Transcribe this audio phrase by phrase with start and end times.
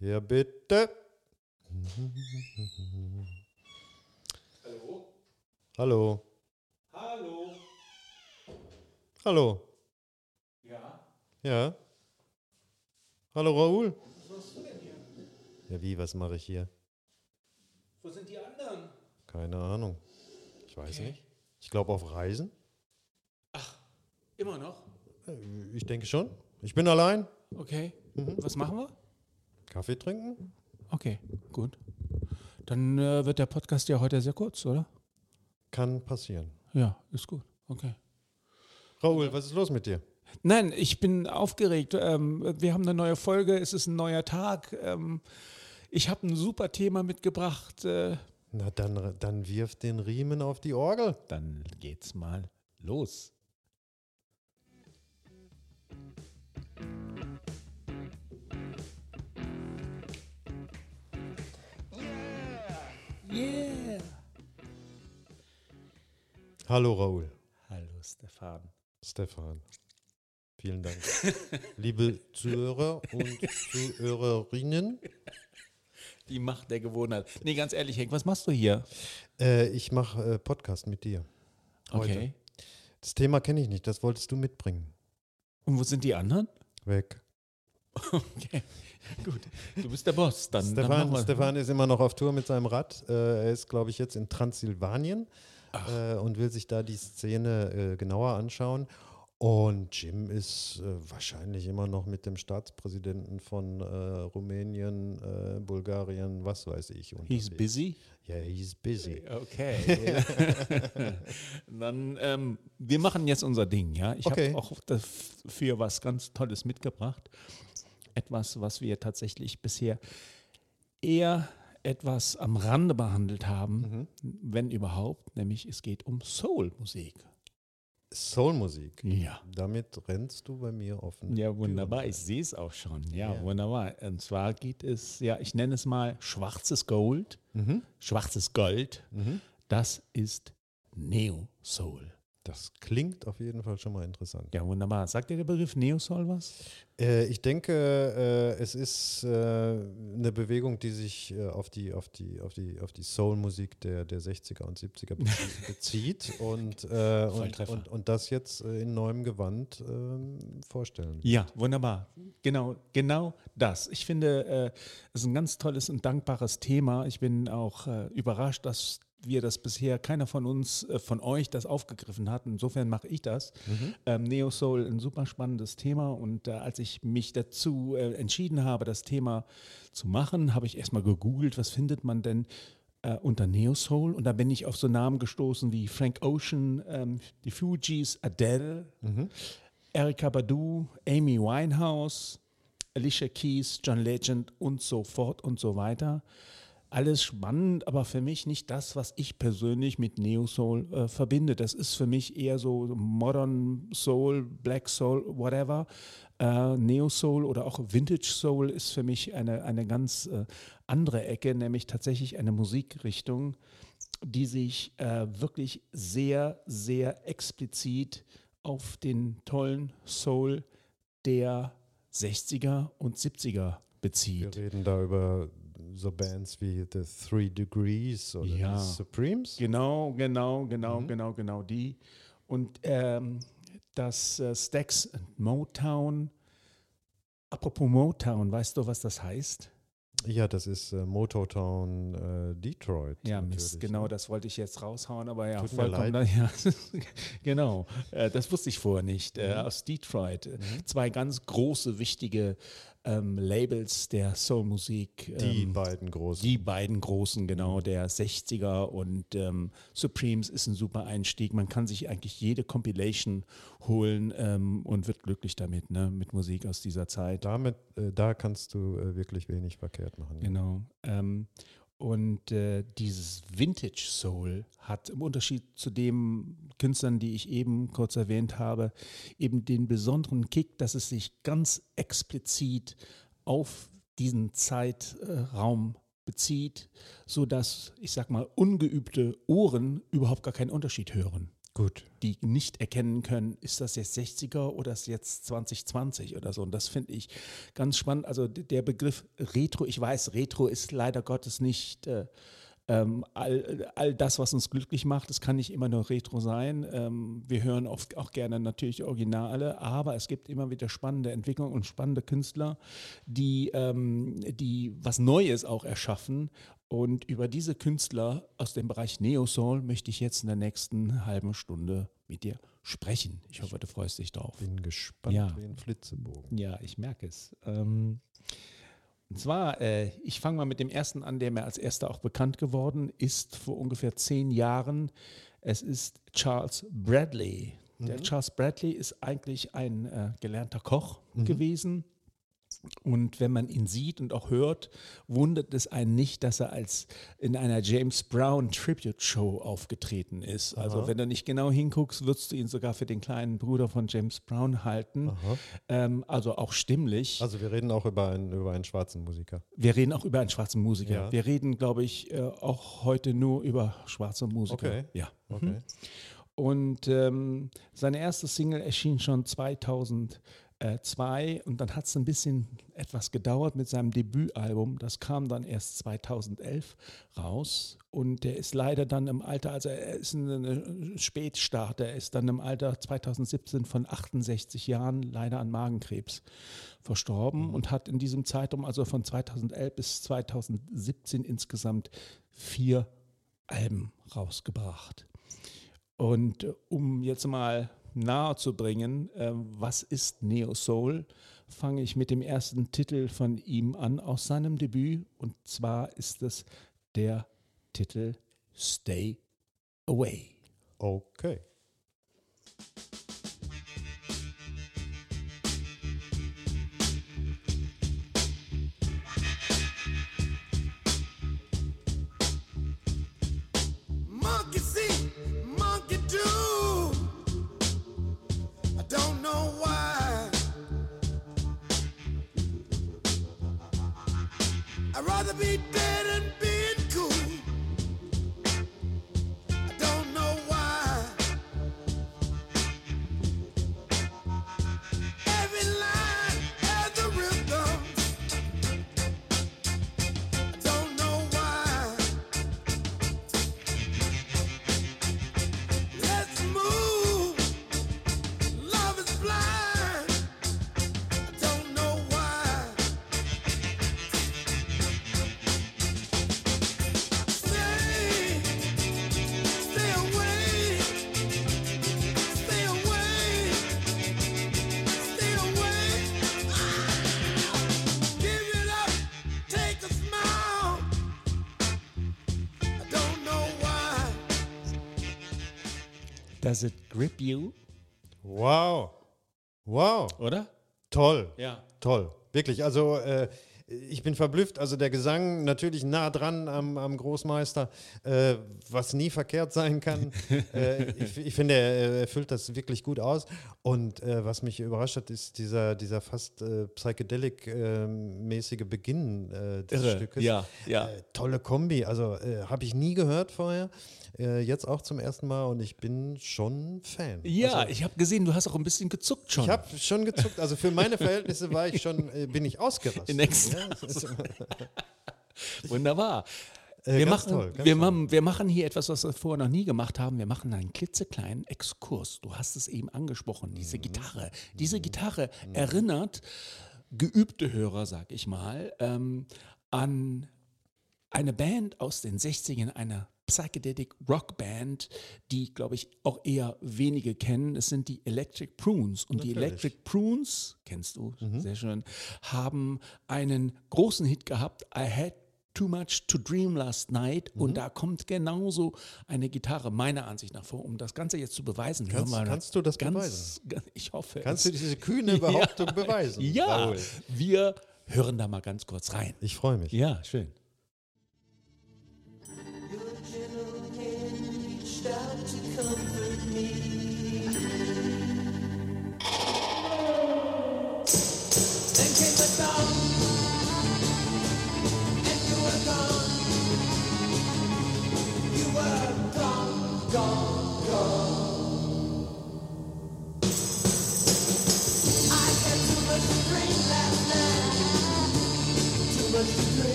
[0.00, 0.90] Ja, bitte.
[4.64, 5.04] Hallo?
[5.78, 6.24] Hallo.
[6.92, 7.54] Hallo?
[9.24, 9.68] Hallo.
[10.64, 11.00] Ja?
[11.42, 11.74] Ja.
[13.36, 13.94] Hallo, Raoul.
[13.94, 14.94] Was machst du denn hier?
[15.68, 16.68] Ja, wie, was mache ich hier?
[18.02, 18.88] Wo sind die anderen?
[19.28, 19.96] Keine Ahnung.
[20.66, 21.10] Ich weiß Okay.
[21.12, 21.22] nicht.
[21.60, 22.50] Ich glaube auf Reisen.
[24.38, 24.82] Immer noch?
[25.28, 25.34] Äh,
[25.76, 26.30] Ich denke schon.
[26.62, 27.26] Ich bin allein.
[27.56, 27.92] Okay.
[28.14, 28.36] Mhm.
[28.38, 28.88] Was machen wir?
[29.70, 30.52] Kaffee trinken?
[30.90, 31.18] Okay,
[31.52, 31.78] gut.
[32.66, 34.86] Dann äh, wird der Podcast ja heute sehr kurz, oder?
[35.70, 36.50] Kann passieren.
[36.72, 37.42] Ja, ist gut.
[37.68, 37.94] Okay.
[39.02, 40.00] Raoul, was ist los mit dir?
[40.42, 41.94] Nein, ich bin aufgeregt.
[41.94, 44.76] Ähm, wir haben eine neue Folge, es ist ein neuer Tag.
[44.82, 45.20] Ähm,
[45.90, 47.84] ich habe ein super Thema mitgebracht.
[47.84, 48.16] Äh,
[48.52, 51.16] Na, dann, dann wirf den Riemen auf die Orgel.
[51.28, 52.48] dann geht's mal
[52.80, 53.32] los.
[63.32, 63.98] Yeah!
[66.68, 67.30] Hallo, Raoul.
[67.68, 68.60] Hallo Stefan.
[69.02, 69.60] Stefan.
[70.58, 70.96] Vielen Dank.
[71.76, 73.38] Liebe Zuhörer und
[73.70, 74.98] Zuhörerinnen,
[76.28, 77.26] Die Macht der Gewohnheit.
[77.42, 78.84] Nee, ganz ehrlich, Henk, was machst du hier?
[79.40, 81.24] äh, ich mache äh, Podcast mit dir.
[81.92, 82.12] Heute.
[82.12, 82.32] Okay.
[83.00, 84.92] Das Thema kenne ich nicht, das wolltest du mitbringen.
[85.64, 86.48] Und wo sind die anderen?
[86.84, 87.20] Weg.
[88.12, 88.62] Okay,
[89.24, 89.40] gut.
[89.76, 90.48] Du bist der Boss.
[90.50, 93.02] Dann, dann Stefan, wir- Stefan ist immer noch auf Tour mit seinem Rad.
[93.08, 93.12] Äh,
[93.46, 95.26] er ist, glaube ich, jetzt in Transsilvanien
[95.88, 98.86] äh, und will sich da die Szene äh, genauer anschauen.
[99.38, 106.44] Und Jim ist äh, wahrscheinlich immer noch mit dem Staatspräsidenten von äh, Rumänien, äh, Bulgarien,
[106.44, 107.08] was weiß ich.
[107.26, 107.50] He's unterwegs.
[107.50, 107.96] busy.
[108.26, 109.22] Ja, he's busy.
[109.30, 110.22] Okay.
[111.66, 114.14] Dann, ähm, wir machen jetzt unser Ding, ja.
[114.14, 114.48] Ich Okay.
[114.48, 117.30] habe auch dafür was ganz Tolles mitgebracht.
[118.20, 119.98] Etwas, was wir tatsächlich bisher
[121.00, 121.48] eher
[121.82, 127.14] etwas am Rande behandelt haben, wenn überhaupt, nämlich es geht um Soul-Musik.
[128.12, 129.02] Soulmusik.
[129.04, 129.40] Ja.
[129.54, 131.36] Damit rennst du bei mir offen.
[131.36, 132.04] Ja, wunderbar.
[132.04, 133.04] Ich sehe es auch schon.
[133.14, 133.42] Ja, Ja.
[133.42, 133.94] wunderbar.
[134.02, 137.38] Und zwar geht es, ja, ich nenne es mal schwarzes Gold.
[137.52, 137.82] Mhm.
[138.00, 139.04] Schwarzes Gold.
[139.12, 139.40] Mhm.
[139.68, 140.52] Das ist
[140.96, 142.12] Neo Soul.
[142.44, 144.48] Das klingt auf jeden Fall schon mal interessant.
[144.54, 145.06] Ja, wunderbar.
[145.06, 146.54] Sagt dir der Begriff Neo Soul was?
[146.98, 147.72] Äh, ich denke,
[148.58, 152.80] äh, es ist äh, eine Bewegung, die sich äh, auf die, auf die, auf die,
[152.80, 158.08] auf die Soul-Musik der, der 60er und 70er bezie- bezieht und, äh, und, und, und
[158.08, 161.20] das jetzt äh, in neuem Gewand ähm, vorstellen.
[161.22, 162.08] Ja, wunderbar.
[162.42, 163.86] Genau, genau das.
[163.88, 164.72] Ich finde,
[165.12, 167.04] es ist ein ganz tolles und dankbares Thema.
[167.04, 171.66] Ich bin auch überrascht, dass wir das bisher, keiner von uns, äh, von euch das
[171.66, 172.46] aufgegriffen hat.
[172.46, 173.52] Insofern mache ich das.
[174.06, 176.10] Ähm, Neo Soul, ein super spannendes Thema.
[176.10, 179.44] Und äh, als ich mich dazu äh, entschieden habe, das Thema
[179.92, 182.46] zu machen, habe ich erstmal gegoogelt, was findet man denn
[183.02, 184.12] äh, unter Neo Soul.
[184.12, 188.86] Und da bin ich auf so Namen gestoßen wie Frank Ocean, ähm, die Fugees, Adele,
[189.92, 192.38] Erika Badu, Amy Winehouse,
[192.94, 196.22] Alicia Keys, John Legend und so fort und so weiter.
[196.92, 201.54] Alles spannend, aber für mich nicht das, was ich persönlich mit Neo Soul äh, verbinde.
[201.54, 205.86] Das ist für mich eher so Modern Soul, Black Soul, whatever.
[206.40, 210.46] Äh, Neo Soul oder auch Vintage Soul ist für mich eine, eine ganz äh,
[210.88, 213.56] andere Ecke, nämlich tatsächlich eine Musikrichtung,
[214.24, 218.24] die sich äh, wirklich sehr, sehr explizit
[218.64, 220.64] auf den tollen Soul
[221.24, 221.72] der
[222.12, 224.56] 60er und 70er Wir bezieht.
[224.56, 225.48] reden da über
[226.00, 228.74] so Bands wie The Three Degrees oder Ja.
[228.74, 229.56] die Supremes.
[229.56, 231.96] Genau, genau, genau, genau, genau die.
[232.46, 233.38] Und ähm,
[233.94, 236.30] das äh, Stax and Motown.
[237.50, 239.70] Apropos Motown, weißt du, was das heißt?
[240.26, 243.16] Ja, das ist äh, Motortown äh, Detroit.
[243.26, 244.08] Ja, Mist, genau, ne?
[244.08, 246.12] das wollte ich jetzt raushauen, aber ja, Tut vollkommen.
[246.12, 246.28] leid.
[246.36, 246.50] Ja,
[247.42, 249.38] genau, äh, das wusste ich vorher nicht.
[249.38, 249.60] Äh, Mhm.
[249.66, 250.48] aus Detroit.
[250.84, 252.56] Zwei ganz große, wichtige
[253.04, 255.34] ähm, Labels der Soulmusik.
[255.38, 256.42] Die ähm, beiden großen.
[256.42, 261.54] Die beiden großen, genau, der 60er und ähm, Supremes ist ein super Einstieg.
[261.54, 263.44] Man kann sich eigentlich jede Compilation
[263.86, 267.44] holen ähm, und wird glücklich damit, ne, mit Musik aus dieser Zeit.
[267.44, 270.36] Damit, äh, da kannst du äh, wirklich wenig verkehrt machen.
[270.40, 270.44] ja.
[270.44, 270.82] Genau.
[272.00, 278.16] Und äh, dieses Vintage Soul hat im Unterschied zu den Künstlern, die ich eben kurz
[278.16, 278.94] erwähnt habe,
[279.38, 282.96] eben den besonderen Kick, dass es sich ganz explizit
[283.44, 285.94] auf diesen Zeitraum
[286.24, 286.88] bezieht,
[287.26, 291.50] sodass, ich sag mal, ungeübte Ohren überhaupt gar keinen Unterschied hören.
[291.80, 292.04] Gut.
[292.22, 296.62] die nicht erkennen können, ist das jetzt 60er oder ist jetzt 2020 oder so.
[296.62, 297.30] Und das finde ich
[297.74, 298.26] ganz spannend.
[298.26, 302.26] Also der Begriff Retro, ich weiß, Retro ist leider Gottes nicht äh,
[302.90, 305.30] ähm, all, all das, was uns glücklich macht.
[305.30, 306.84] Es kann nicht immer nur Retro sein.
[306.90, 311.72] Ähm, wir hören oft auch gerne natürlich Originale, aber es gibt immer wieder spannende Entwicklungen
[311.72, 312.78] und spannende Künstler,
[313.26, 316.50] die, ähm, die was Neues auch erschaffen.
[316.88, 321.24] Und über diese Künstler aus dem Bereich Neo Soul möchte ich jetzt in der nächsten
[321.24, 323.40] halben Stunde mit dir sprechen.
[323.52, 324.56] Ich hoffe, du freust dich drauf.
[324.58, 325.56] Bin gespannt Ja.
[325.56, 326.58] wie ein Flitzebogen.
[326.58, 327.54] Ja, ich merke es.
[327.64, 328.18] Ähm,
[329.30, 332.18] und zwar, äh, ich fange mal mit dem ersten an, der mir als erster auch
[332.18, 335.10] bekannt geworden ist, vor ungefähr zehn Jahren.
[335.60, 337.72] Es ist Charles Bradley.
[337.98, 342.04] Der Charles Bradley ist eigentlich ein äh, gelernter Koch gewesen.
[343.02, 344.90] Und wenn man ihn sieht und auch hört,
[345.28, 347.06] wundert es einen nicht, dass er als
[347.38, 350.74] in einer James Brown Tribute Show aufgetreten ist.
[350.74, 354.06] Also wenn du nicht genau hinguckst, würdest du ihn sogar für den kleinen Bruder von
[354.08, 355.30] James Brown halten.
[355.88, 357.42] Ähm, also auch stimmlich.
[357.42, 359.62] Also wir reden auch über einen, über einen schwarzen Musiker.
[359.76, 361.12] Wir reden auch über einen schwarzen Musiker.
[361.12, 361.32] Ja.
[361.32, 364.88] Wir reden, glaube ich, äh, auch heute nur über schwarze Musiker.
[364.88, 365.04] Okay.
[365.12, 365.30] Ja.
[365.48, 365.78] Okay.
[366.54, 369.46] Und ähm, seine erste Single erschien schon
[370.80, 374.98] 2002 und dann hat es ein bisschen etwas gedauert mit seinem Debütalbum.
[374.98, 376.96] Das kam dann erst 2011
[377.36, 382.34] raus und der ist leider dann im Alter, also er ist ein Spätstarter, er ist
[382.34, 386.42] dann im Alter 2017 von 68 Jahren leider an Magenkrebs
[387.02, 392.10] verstorben und hat in diesem Zeitraum, also von 2011 bis 2017 insgesamt
[392.48, 393.06] vier
[393.66, 395.26] Alben rausgebracht.
[396.16, 401.26] Und äh, um jetzt mal nahe zu bringen, äh, was ist Neo Soul,
[401.68, 405.26] fange ich mit dem ersten Titel von ihm an aus seinem Debüt.
[405.38, 406.64] Und zwar ist es
[407.14, 407.46] der
[407.92, 408.34] Titel
[408.74, 409.38] Stay
[410.06, 410.56] Away.
[410.98, 411.60] Okay.
[486.70, 487.72] Does it grip you?
[488.44, 489.10] Wow.
[489.86, 490.28] Wow.
[490.38, 490.68] Oder?
[491.10, 491.50] Toll.
[491.56, 491.82] Ja.
[491.98, 492.30] Toll.
[492.52, 492.84] Wirklich.
[492.84, 493.48] Also äh,
[493.90, 494.78] ich bin verblüfft.
[494.78, 497.90] Also der Gesang natürlich nah dran am, am Großmeister,
[498.22, 498.54] äh,
[498.88, 500.32] was nie verkehrt sein kann.
[500.74, 503.46] äh, ich, ich finde, er, er füllt das wirklich gut aus.
[503.82, 510.02] Und äh, was mich überrascht hat, ist dieser, dieser fast äh, psychedelic-mäßige Beginn äh, des
[510.02, 510.16] Irre.
[510.16, 510.44] Stückes.
[510.44, 511.08] Ja, ja.
[511.08, 512.04] Äh, tolle Kombi.
[512.04, 513.90] Also habe ich nie gehört vorher.
[514.38, 517.40] Jetzt auch zum ersten Mal und ich bin schon Fan.
[517.42, 519.64] Ja, also, ich habe gesehen, du hast auch ein bisschen gezuckt schon.
[519.64, 520.58] ich habe schon gezuckt.
[520.58, 523.28] Also für meine Verhältnisse war ich schon, bin ich ausgerastet.
[523.28, 523.79] In Ekstase.
[525.88, 526.44] Wunderbar.
[527.04, 529.64] äh, Wir, ganz machen, toll, ganz wir, machen, wir machen hier etwas, was wir vorher
[529.64, 530.38] noch nie gemacht haben.
[530.38, 532.40] Wir machen einen klitzekleinen Exkurs.
[532.40, 534.02] Du hast es eben angesprochen, diese Mhm.
[534.02, 534.50] Gitarre.
[534.74, 536.40] Diese Gitarre erinnert
[537.12, 539.46] geübte Hörer, sag ich mal, ähm,
[539.90, 540.48] an
[541.30, 545.08] eine Band aus den 60ern, eine Psychedelic Rock Band,
[545.50, 547.76] die, glaube ich, auch eher wenige kennen.
[547.76, 549.24] Es sind die Electric Prunes.
[549.24, 549.68] Und die Natürlich.
[549.68, 551.60] Electric Prunes, kennst du, Mhm.
[551.60, 552.04] sehr schön,
[552.42, 554.82] haben einen großen Hit gehabt.
[554.96, 555.34] I had
[555.72, 557.52] Too Much to Dream Last Night.
[557.54, 557.62] Mhm.
[557.62, 558.92] Und da kommt genauso
[559.28, 560.84] eine Gitarre, meiner Ansicht nach, vor.
[560.84, 563.68] Um das Ganze jetzt zu beweisen, Kannst- kannst du das ganz, beweisen?
[563.68, 564.40] Ganz, ich hoffe.
[564.40, 564.80] Kannst du es.
[564.80, 566.42] diese kühne Behauptung beweisen?
[566.42, 566.98] Ja, Raoul?
[567.28, 567.76] wir
[568.06, 569.34] hören da mal ganz kurz rein.
[569.40, 569.92] Ich freue mich.
[569.92, 570.48] Ja, schön.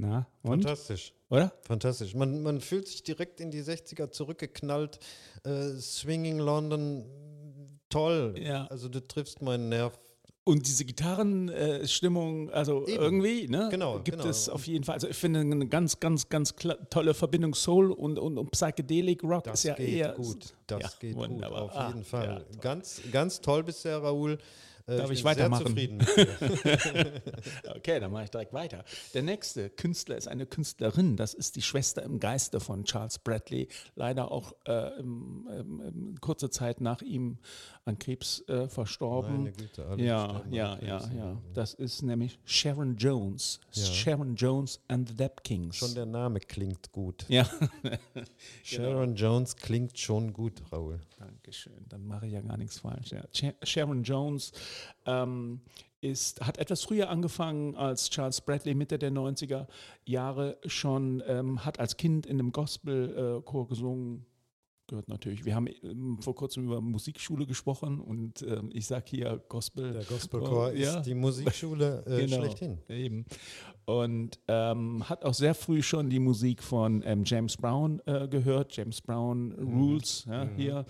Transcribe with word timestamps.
Na, 0.00 0.26
und? 0.42 0.62
Fantastisch. 0.62 1.12
Oder? 1.30 1.52
Fantastisch. 1.62 2.14
Man, 2.14 2.42
man 2.42 2.60
fühlt 2.60 2.86
sich 2.88 3.02
direkt 3.02 3.40
in 3.40 3.50
die 3.50 3.62
60er 3.62 4.10
zurückgeknallt. 4.10 4.98
Äh, 5.44 5.72
Swinging 5.80 6.38
London, 6.38 7.04
toll. 7.88 8.34
Ja. 8.38 8.66
Also 8.66 8.88
du 8.88 9.06
triffst 9.06 9.42
meinen 9.42 9.68
Nerv. 9.68 9.98
Und 10.44 10.66
diese 10.66 10.86
Gitarrenstimmung, 10.86 12.50
also 12.50 12.86
Eben. 12.86 13.02
irgendwie, 13.02 13.48
ne? 13.48 13.68
Genau, 13.70 13.96
Gibt 14.00 14.16
genau. 14.18 14.30
es 14.30 14.48
auf 14.48 14.66
jeden 14.66 14.82
Fall. 14.84 14.94
Also 14.94 15.08
ich 15.08 15.16
finde 15.16 15.40
eine 15.40 15.66
ganz, 15.68 16.00
ganz, 16.00 16.28
ganz 16.30 16.54
tolle 16.88 17.12
Verbindung 17.12 17.54
Soul 17.54 17.92
und, 17.92 18.18
und, 18.18 18.38
und 18.38 18.50
Psychedelic 18.52 19.22
Rock 19.24 19.44
Das 19.44 19.60
ist 19.60 19.64
ja 19.64 19.74
geht 19.74 19.88
eher. 19.90 20.12
gut. 20.14 20.54
Das 20.66 20.80
Ja, 20.80 20.90
geht 21.00 21.14
wunderbar. 21.16 21.62
gut, 21.62 21.70
auf 21.70 21.76
Ah, 21.76 21.88
jeden 21.88 22.04
Fall. 22.04 22.46
ja, 22.50 22.58
ganz, 22.60 23.02
ganz 23.12 23.40
toll 23.42 23.62
bisher, 23.62 23.98
Raoul. 24.02 24.38
Äh, 24.88 24.96
Darf 24.96 25.10
ich 25.10 25.18
bin 25.18 25.26
weitermachen? 25.26 25.76
Okay, 27.76 28.00
dann 28.00 28.10
mache 28.10 28.24
ich 28.24 28.30
direkt 28.30 28.52
weiter. 28.52 28.84
Der 29.12 29.22
nächste 29.22 29.70
Künstler 29.70 30.16
ist 30.16 30.28
eine 30.28 30.46
Künstlerin. 30.46 31.16
Das 31.16 31.34
ist 31.34 31.56
die 31.56 31.62
Schwester 31.62 32.02
im 32.02 32.18
Geiste 32.18 32.58
von 32.58 32.84
Charles 32.84 33.18
Bradley. 33.18 33.68
Leider 33.94 34.32
auch 34.32 34.54
äh, 34.66 34.98
im, 34.98 35.46
im, 35.50 36.20
kurze 36.20 36.50
Zeit 36.50 36.80
nach 36.80 37.02
ihm 37.02 37.38
an 37.84 37.98
Krebs 37.98 38.42
äh, 38.48 38.68
verstorben. 38.68 39.38
Meine 39.38 39.52
Güte, 39.52 39.84
alle 39.84 40.02
ja, 40.02 40.42
ja, 40.50 40.78
ja, 40.80 40.98
Krebs, 40.98 41.14
ja. 41.14 41.24
ja. 41.24 41.42
Das 41.52 41.74
ist 41.74 42.02
nämlich 42.02 42.38
Sharon 42.44 42.96
Jones. 42.96 43.60
Sharon 43.72 44.34
Jones 44.34 44.80
and 44.88 45.08
the 45.08 45.14
Dap 45.14 45.44
Kings. 45.44 45.76
Schon 45.76 45.94
der 45.94 46.06
Name 46.06 46.40
klingt 46.40 46.90
gut. 46.92 47.26
ja, 47.28 47.48
Sharon 48.62 49.14
Jones 49.14 49.56
klingt 49.56 49.98
schon 49.98 50.32
gut, 50.32 50.62
Raoul. 50.72 51.00
Dankeschön. 51.18 51.84
Dann 51.88 52.06
mache 52.06 52.26
ich 52.26 52.32
ja 52.32 52.40
gar 52.40 52.56
nichts 52.56 52.78
falsch. 52.78 53.12
Ja. 53.12 53.52
Sharon 53.62 54.02
Jones 54.02 54.52
ähm, 55.06 55.60
ist, 56.00 56.40
hat 56.40 56.58
etwas 56.58 56.82
früher 56.84 57.10
angefangen 57.10 57.74
als 57.74 58.08
Charles 58.10 58.40
Bradley, 58.40 58.74
Mitte 58.74 58.98
der 58.98 59.10
90er 59.10 59.66
Jahre 60.04 60.58
schon, 60.66 61.22
ähm, 61.26 61.64
hat 61.64 61.80
als 61.80 61.96
Kind 61.96 62.26
in 62.26 62.38
einem 62.38 62.52
Gospelchor 62.52 63.66
gesungen. 63.68 64.24
Gehört 64.86 65.08
natürlich. 65.08 65.44
Wir 65.44 65.54
haben 65.54 65.68
ähm, 65.82 66.16
vor 66.22 66.34
kurzem 66.34 66.64
über 66.64 66.80
Musikschule 66.80 67.46
gesprochen 67.46 68.00
und 68.00 68.40
ähm, 68.40 68.70
ich 68.72 68.86
sage 68.86 69.04
hier 69.08 69.42
Gospel. 69.50 69.92
Der 69.92 70.04
Gospelchor 70.04 70.72
Ja. 70.72 70.96
ist 70.96 71.02
die 71.02 71.14
Musikschule 71.14 72.04
äh, 72.06 72.20
Genau, 72.26 72.36
schlechthin. 72.38 72.78
Eben. 72.88 73.26
Und 73.84 74.38
ähm, 74.48 75.06
hat 75.06 75.26
auch 75.26 75.34
sehr 75.34 75.54
früh 75.54 75.82
schon 75.82 76.08
die 76.08 76.18
Musik 76.18 76.62
von 76.62 77.02
ähm, 77.04 77.24
James 77.26 77.58
Brown 77.58 78.00
äh, 78.06 78.28
gehört, 78.28 78.74
James 78.74 79.02
Brown 79.02 79.52
Rules 79.52 80.24
ja, 80.26 80.48
hier. 80.56 80.86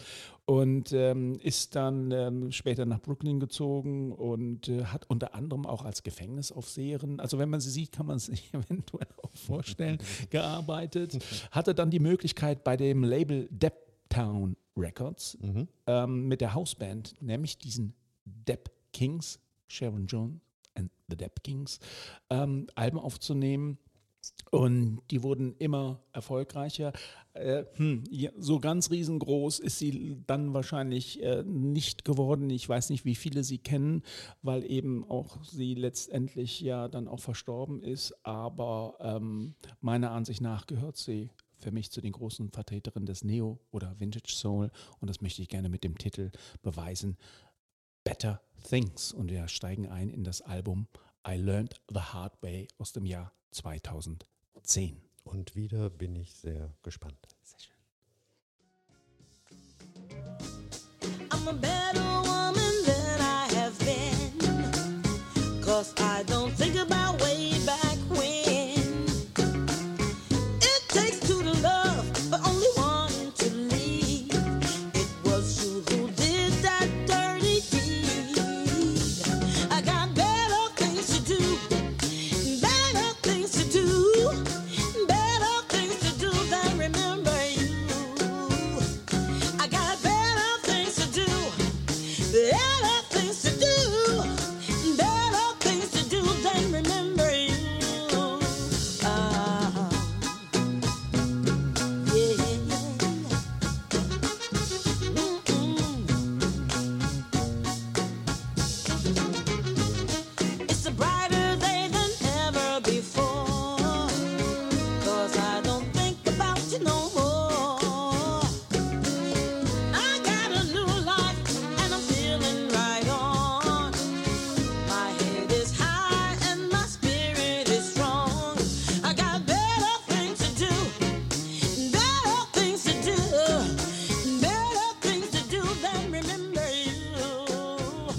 Und 0.48 0.94
ähm, 0.94 1.38
ist 1.42 1.76
dann 1.76 2.10
ähm, 2.10 2.52
später 2.52 2.86
nach 2.86 3.02
Brooklyn 3.02 3.38
gezogen 3.38 4.12
und 4.12 4.66
äh, 4.70 4.84
hat 4.84 5.04
unter 5.10 5.34
anderem 5.34 5.66
auch 5.66 5.84
als 5.84 6.02
Gefängnisaufseherin, 6.02 7.20
also 7.20 7.38
wenn 7.38 7.50
man 7.50 7.60
sie 7.60 7.68
sieht, 7.68 7.92
kann 7.92 8.06
man 8.06 8.16
es 8.16 8.26
sich 8.32 8.54
eventuell 8.54 9.08
auch 9.22 9.36
vorstellen, 9.36 9.98
gearbeitet. 10.30 11.18
Hatte 11.50 11.74
dann 11.74 11.90
die 11.90 11.98
Möglichkeit 11.98 12.64
bei 12.64 12.78
dem 12.78 13.04
Label 13.04 13.46
Deptown 13.50 14.56
Records 14.74 15.36
ähm, 15.86 16.28
mit 16.28 16.40
der 16.40 16.54
Hausband, 16.54 17.14
nämlich 17.20 17.58
diesen 17.58 17.92
Depp 18.24 18.70
Kings, 18.94 19.40
Sharon 19.66 20.06
Jones 20.06 20.40
and 20.74 20.90
the 21.10 21.16
Depp 21.18 21.44
Kings, 21.44 21.78
ähm, 22.30 22.68
Alben 22.74 22.98
aufzunehmen. 22.98 23.76
Und 24.50 25.02
die 25.10 25.22
wurden 25.22 25.54
immer 25.58 26.00
erfolgreicher. 26.12 26.92
Äh, 27.34 27.64
hm, 27.74 28.04
so 28.38 28.60
ganz 28.60 28.90
riesengroß 28.90 29.58
ist 29.58 29.78
sie 29.78 30.16
dann 30.26 30.54
wahrscheinlich 30.54 31.22
äh, 31.22 31.42
nicht 31.44 32.04
geworden. 32.04 32.48
Ich 32.50 32.66
weiß 32.68 32.90
nicht, 32.90 33.04
wie 33.04 33.14
viele 33.14 33.44
sie 33.44 33.58
kennen, 33.58 34.02
weil 34.42 34.64
eben 34.70 35.08
auch 35.08 35.42
sie 35.44 35.74
letztendlich 35.74 36.60
ja 36.60 36.88
dann 36.88 37.08
auch 37.08 37.20
verstorben 37.20 37.82
ist. 37.82 38.14
Aber 38.24 38.96
ähm, 39.00 39.54
meiner 39.80 40.12
Ansicht 40.12 40.40
nach 40.40 40.66
gehört 40.66 40.96
sie 40.96 41.30
für 41.58 41.70
mich 41.70 41.90
zu 41.90 42.00
den 42.00 42.12
großen 42.12 42.50
Vertreterinnen 42.50 43.06
des 43.06 43.24
Neo- 43.24 43.58
oder 43.70 43.98
Vintage 43.98 44.32
Soul. 44.32 44.70
Und 45.00 45.10
das 45.10 45.20
möchte 45.20 45.42
ich 45.42 45.48
gerne 45.48 45.68
mit 45.68 45.84
dem 45.84 45.98
Titel 45.98 46.30
beweisen. 46.62 47.18
Better 48.04 48.40
Things. 48.66 49.12
Und 49.12 49.30
wir 49.30 49.48
steigen 49.48 49.88
ein 49.88 50.08
in 50.08 50.24
das 50.24 50.40
Album 50.40 50.86
I 51.26 51.34
Learned 51.34 51.74
the 51.92 52.00
Hard 52.00 52.42
Way 52.42 52.68
aus 52.78 52.92
dem 52.92 53.04
Jahr 53.04 53.32
2010. 53.50 55.00
Und 55.24 55.54
wieder 55.56 55.90
bin 55.90 56.16
ich 56.16 56.34
sehr 56.34 56.74
gespannt. 56.82 57.18
Sehr 57.42 57.58
schön. 57.60 57.74
I'm 61.30 61.48
a 61.48 61.52
better 61.52 62.22
woman 62.22 62.84
than 62.84 63.20
I 63.20 63.46
have 63.54 63.78
been. 63.80 65.62
Cause 65.62 65.94
I 65.98 66.22
don't 66.24 66.52
think 66.56 66.76
about 66.76 67.20
way 67.22 67.52
back 67.66 67.87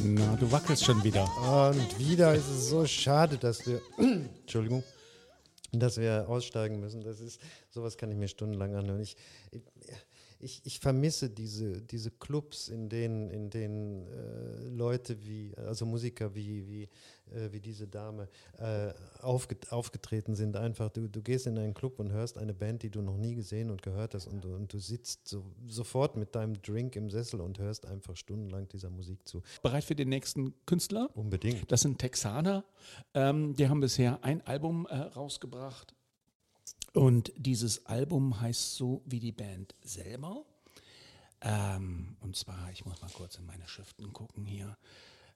Na, 0.03 0.35
du 0.35 0.51
wackelst 0.51 0.85
schon 0.85 1.03
wieder. 1.03 1.23
Und 1.69 1.99
wieder 1.99 2.33
ist 2.33 2.49
es 2.49 2.69
so 2.69 2.85
schade, 2.85 3.37
dass 3.37 3.65
wir, 3.67 3.81
Entschuldigung, 4.41 4.83
dass 5.71 5.97
wir 5.97 6.25
aussteigen 6.27 6.79
müssen. 6.79 7.03
Das 7.03 7.19
ist, 7.19 7.39
sowas 7.69 7.97
kann 7.97 8.11
ich 8.11 8.17
mir 8.17 8.27
stundenlang 8.27 8.75
anhören. 8.75 9.01
Ich, 9.01 9.15
ich, 9.51 9.61
ich 10.65 10.79
vermisse 10.79 11.29
diese, 11.29 11.81
diese 11.81 12.11
Clubs, 12.11 12.69
in 12.69 12.87
denen, 12.89 13.29
in 13.29 13.49
denen 13.49 14.07
äh, 14.07 14.69
Leute 14.69 15.21
wie, 15.25 15.53
also 15.57 15.85
Musiker 15.85 16.33
wie, 16.33 16.65
wie, 16.67 16.83
äh, 17.35 17.51
wie 17.51 17.59
diese 17.59 17.87
Dame 17.87 18.29
äh, 18.57 18.93
aufget 19.21 19.71
aufgetreten 19.71 20.35
sind. 20.35 20.55
Einfach, 20.55 20.89
du, 20.89 21.09
du 21.09 21.21
gehst 21.21 21.45
in 21.45 21.57
einen 21.57 21.73
Club 21.73 21.99
und 21.99 22.11
hörst 22.11 22.37
eine 22.37 22.53
Band, 22.53 22.83
die 22.83 22.89
du 22.89 23.01
noch 23.01 23.17
nie 23.17 23.35
gesehen 23.35 23.69
und 23.69 23.81
gehört 23.81 24.13
hast 24.13 24.27
und, 24.27 24.43
du- 24.43 24.55
und 24.55 24.71
du 24.71 24.79
sitzt 24.79 25.27
so, 25.27 25.43
sofort 25.67 26.15
mit 26.15 26.33
deinem 26.35 26.61
Drink 26.61 26.95
im 26.95 27.09
Sessel 27.09 27.41
und 27.41 27.59
hörst 27.59 27.85
einfach 27.85 28.15
stundenlang 28.15 28.67
dieser 28.69 28.89
Musik 28.89 29.27
zu. 29.27 29.41
Bereit 29.61 29.83
für 29.83 29.95
den 29.95 30.09
nächsten 30.09 30.53
Künstler? 30.65 31.09
Unbedingt. 31.15 31.69
Das 31.71 31.81
sind 31.81 31.99
Texaner. 31.99 32.63
Ähm, 33.13 33.55
die 33.55 33.67
haben 33.67 33.81
bisher 33.81 34.23
ein 34.23 34.41
Album 34.47 34.87
äh, 34.89 34.95
rausgebracht. 34.95 35.95
Und 36.93 37.31
dieses 37.35 37.85
Album 37.85 38.39
heißt 38.39 38.75
so 38.75 39.01
wie 39.05 39.19
die 39.19 39.31
Band 39.31 39.75
selber. 39.81 40.43
Ähm, 41.41 42.17
und 42.21 42.35
zwar, 42.35 42.71
ich 42.71 42.85
muss 42.85 43.01
mal 43.01 43.11
kurz 43.11 43.37
in 43.37 43.45
meine 43.45 43.67
Schriften 43.67 44.11
gucken 44.11 44.45
hier. 44.45 44.77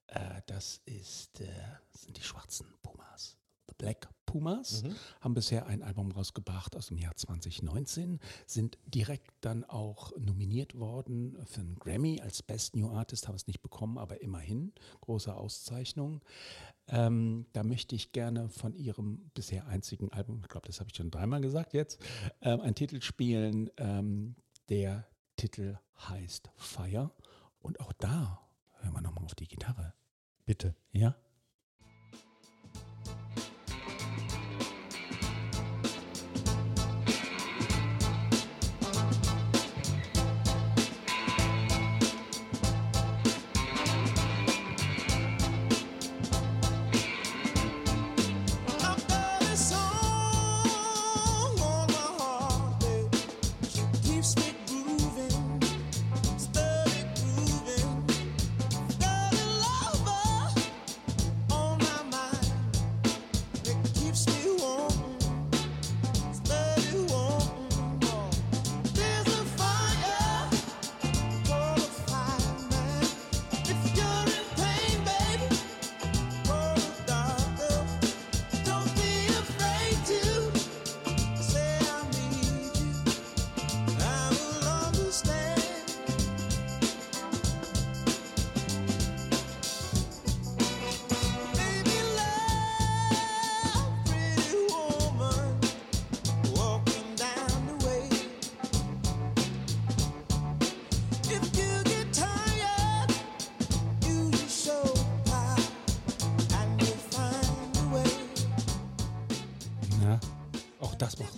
Äh, 0.08 0.42
das 0.48 0.82
ist, 0.86 1.40
äh, 1.42 1.48
das 1.92 2.04
sind 2.04 2.18
die 2.18 2.24
schwarzen 2.24 2.68
Pumas. 2.82 3.38
Black 3.78 4.10
Pumas 4.26 4.84
haben 5.22 5.34
bisher 5.34 5.68
ein 5.68 5.84
Album 5.84 6.12
rausgebracht 6.12 6.76
aus 6.76 6.88
dem 6.88 6.98
Jahr 6.98 7.16
2019, 7.16 8.20
sind 8.48 8.78
direkt 8.88 9.32
dann 9.42 9.64
auch 9.64 10.12
nominiert 10.18 10.80
worden 10.80 11.38
für 11.46 11.62
einen 11.62 11.76
Grammy 11.76 12.20
als 12.20 12.42
Best 12.42 12.76
New 12.76 12.90
Artist, 12.90 13.28
haben 13.28 13.36
es 13.36 13.48
nicht 13.48 13.62
bekommen, 13.62 13.98
aber 13.98 14.22
immerhin 14.22 14.74
große 15.02 15.34
Auszeichnung. 15.34 16.22
Ähm, 16.88 17.46
da 17.54 17.64
möchte 17.64 17.96
ich 17.96 18.12
gerne 18.12 18.50
von 18.50 18.76
ihrem 18.76 19.30
bisher 19.34 19.68
einzigen 19.68 20.12
Album, 20.12 20.40
ich 20.42 20.50
glaube, 20.50 20.68
das 20.68 20.80
habe 20.80 20.90
ich 20.90 20.98
schon 20.98 21.12
dreimal 21.12 21.42
gesagt 21.42 21.74
jetzt, 21.74 22.02
ähm, 22.42 22.60
einen 22.62 22.76
Titel 22.76 23.02
spielen. 23.02 23.70
Ähm, 23.78 24.36
der 24.70 25.06
Titel 25.36 25.78
heißt 26.10 26.50
Fire. 26.56 27.12
Und 27.60 27.80
auch 27.80 27.94
da 27.94 28.40
hören 28.80 28.94
wir 28.94 29.02
nochmal 29.02 29.26
auf 29.26 29.36
die 29.36 29.48
Gitarre. 29.48 29.94
Bitte. 30.46 30.76
Ja? 30.92 31.16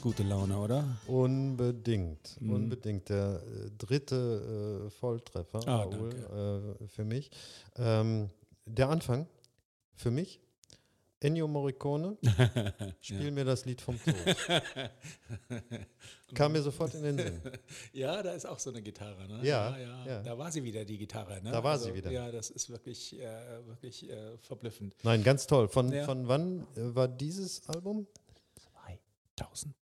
Gute 0.06 0.22
Laune, 0.22 0.56
oder? 0.60 1.00
Unbedingt, 1.08 2.38
unbedingt. 2.40 3.10
Der 3.10 3.42
äh, 3.42 3.72
dritte 3.76 4.84
äh, 4.86 4.90
Volltreffer, 4.92 5.62
Ah, 5.66 5.82
Raoul, 5.82 6.76
äh, 6.80 6.88
für 6.88 7.04
mich. 7.04 7.32
Ähm, 7.76 8.30
der 8.68 8.90
Anfang, 8.90 9.26
für 9.96 10.12
mich, 10.12 10.40
Ennio 11.22 11.48
Morricone, 11.48 12.20
spiel 13.02 13.32
mir 13.32 13.46
das 13.46 13.66
Lied 13.66 13.82
vom 13.82 13.98
Tod. 14.00 14.14
Kam 16.36 16.52
mir 16.52 16.62
sofort 16.62 16.94
in 16.94 17.02
den 17.02 17.18
Sinn. 17.18 17.42
Ja, 17.94 18.22
da 18.22 18.34
ist 18.34 18.46
auch 18.46 18.60
so 18.60 18.70
eine 18.70 18.84
Gitarre, 18.84 19.28
ne? 19.28 19.40
Ja, 19.42 19.76
ja. 19.76 20.22
Da 20.22 20.38
war 20.38 20.52
sie 20.52 20.64
wieder, 20.64 20.86
die 20.86 21.00
Gitarre, 21.00 21.42
ne? 21.42 21.50
Da 21.50 21.64
war 21.64 21.80
sie 21.80 21.96
wieder. 21.96 22.12
Ja, 22.12 22.32
das 22.32 22.52
ist 22.52 22.70
wirklich, 22.70 23.20
äh, 23.20 23.26
wirklich 23.66 24.08
äh, 24.08 24.38
verblüffend. 24.38 24.96
Nein, 25.02 25.24
ganz 25.24 25.48
toll. 25.48 25.68
Von, 25.68 25.92
Ja. 25.92 26.06
von 26.06 26.28
wann 26.28 26.60
äh, 26.76 26.94
war 26.94 27.08
dieses 27.08 27.68
Album? 27.68 28.06
2019. 29.38 29.74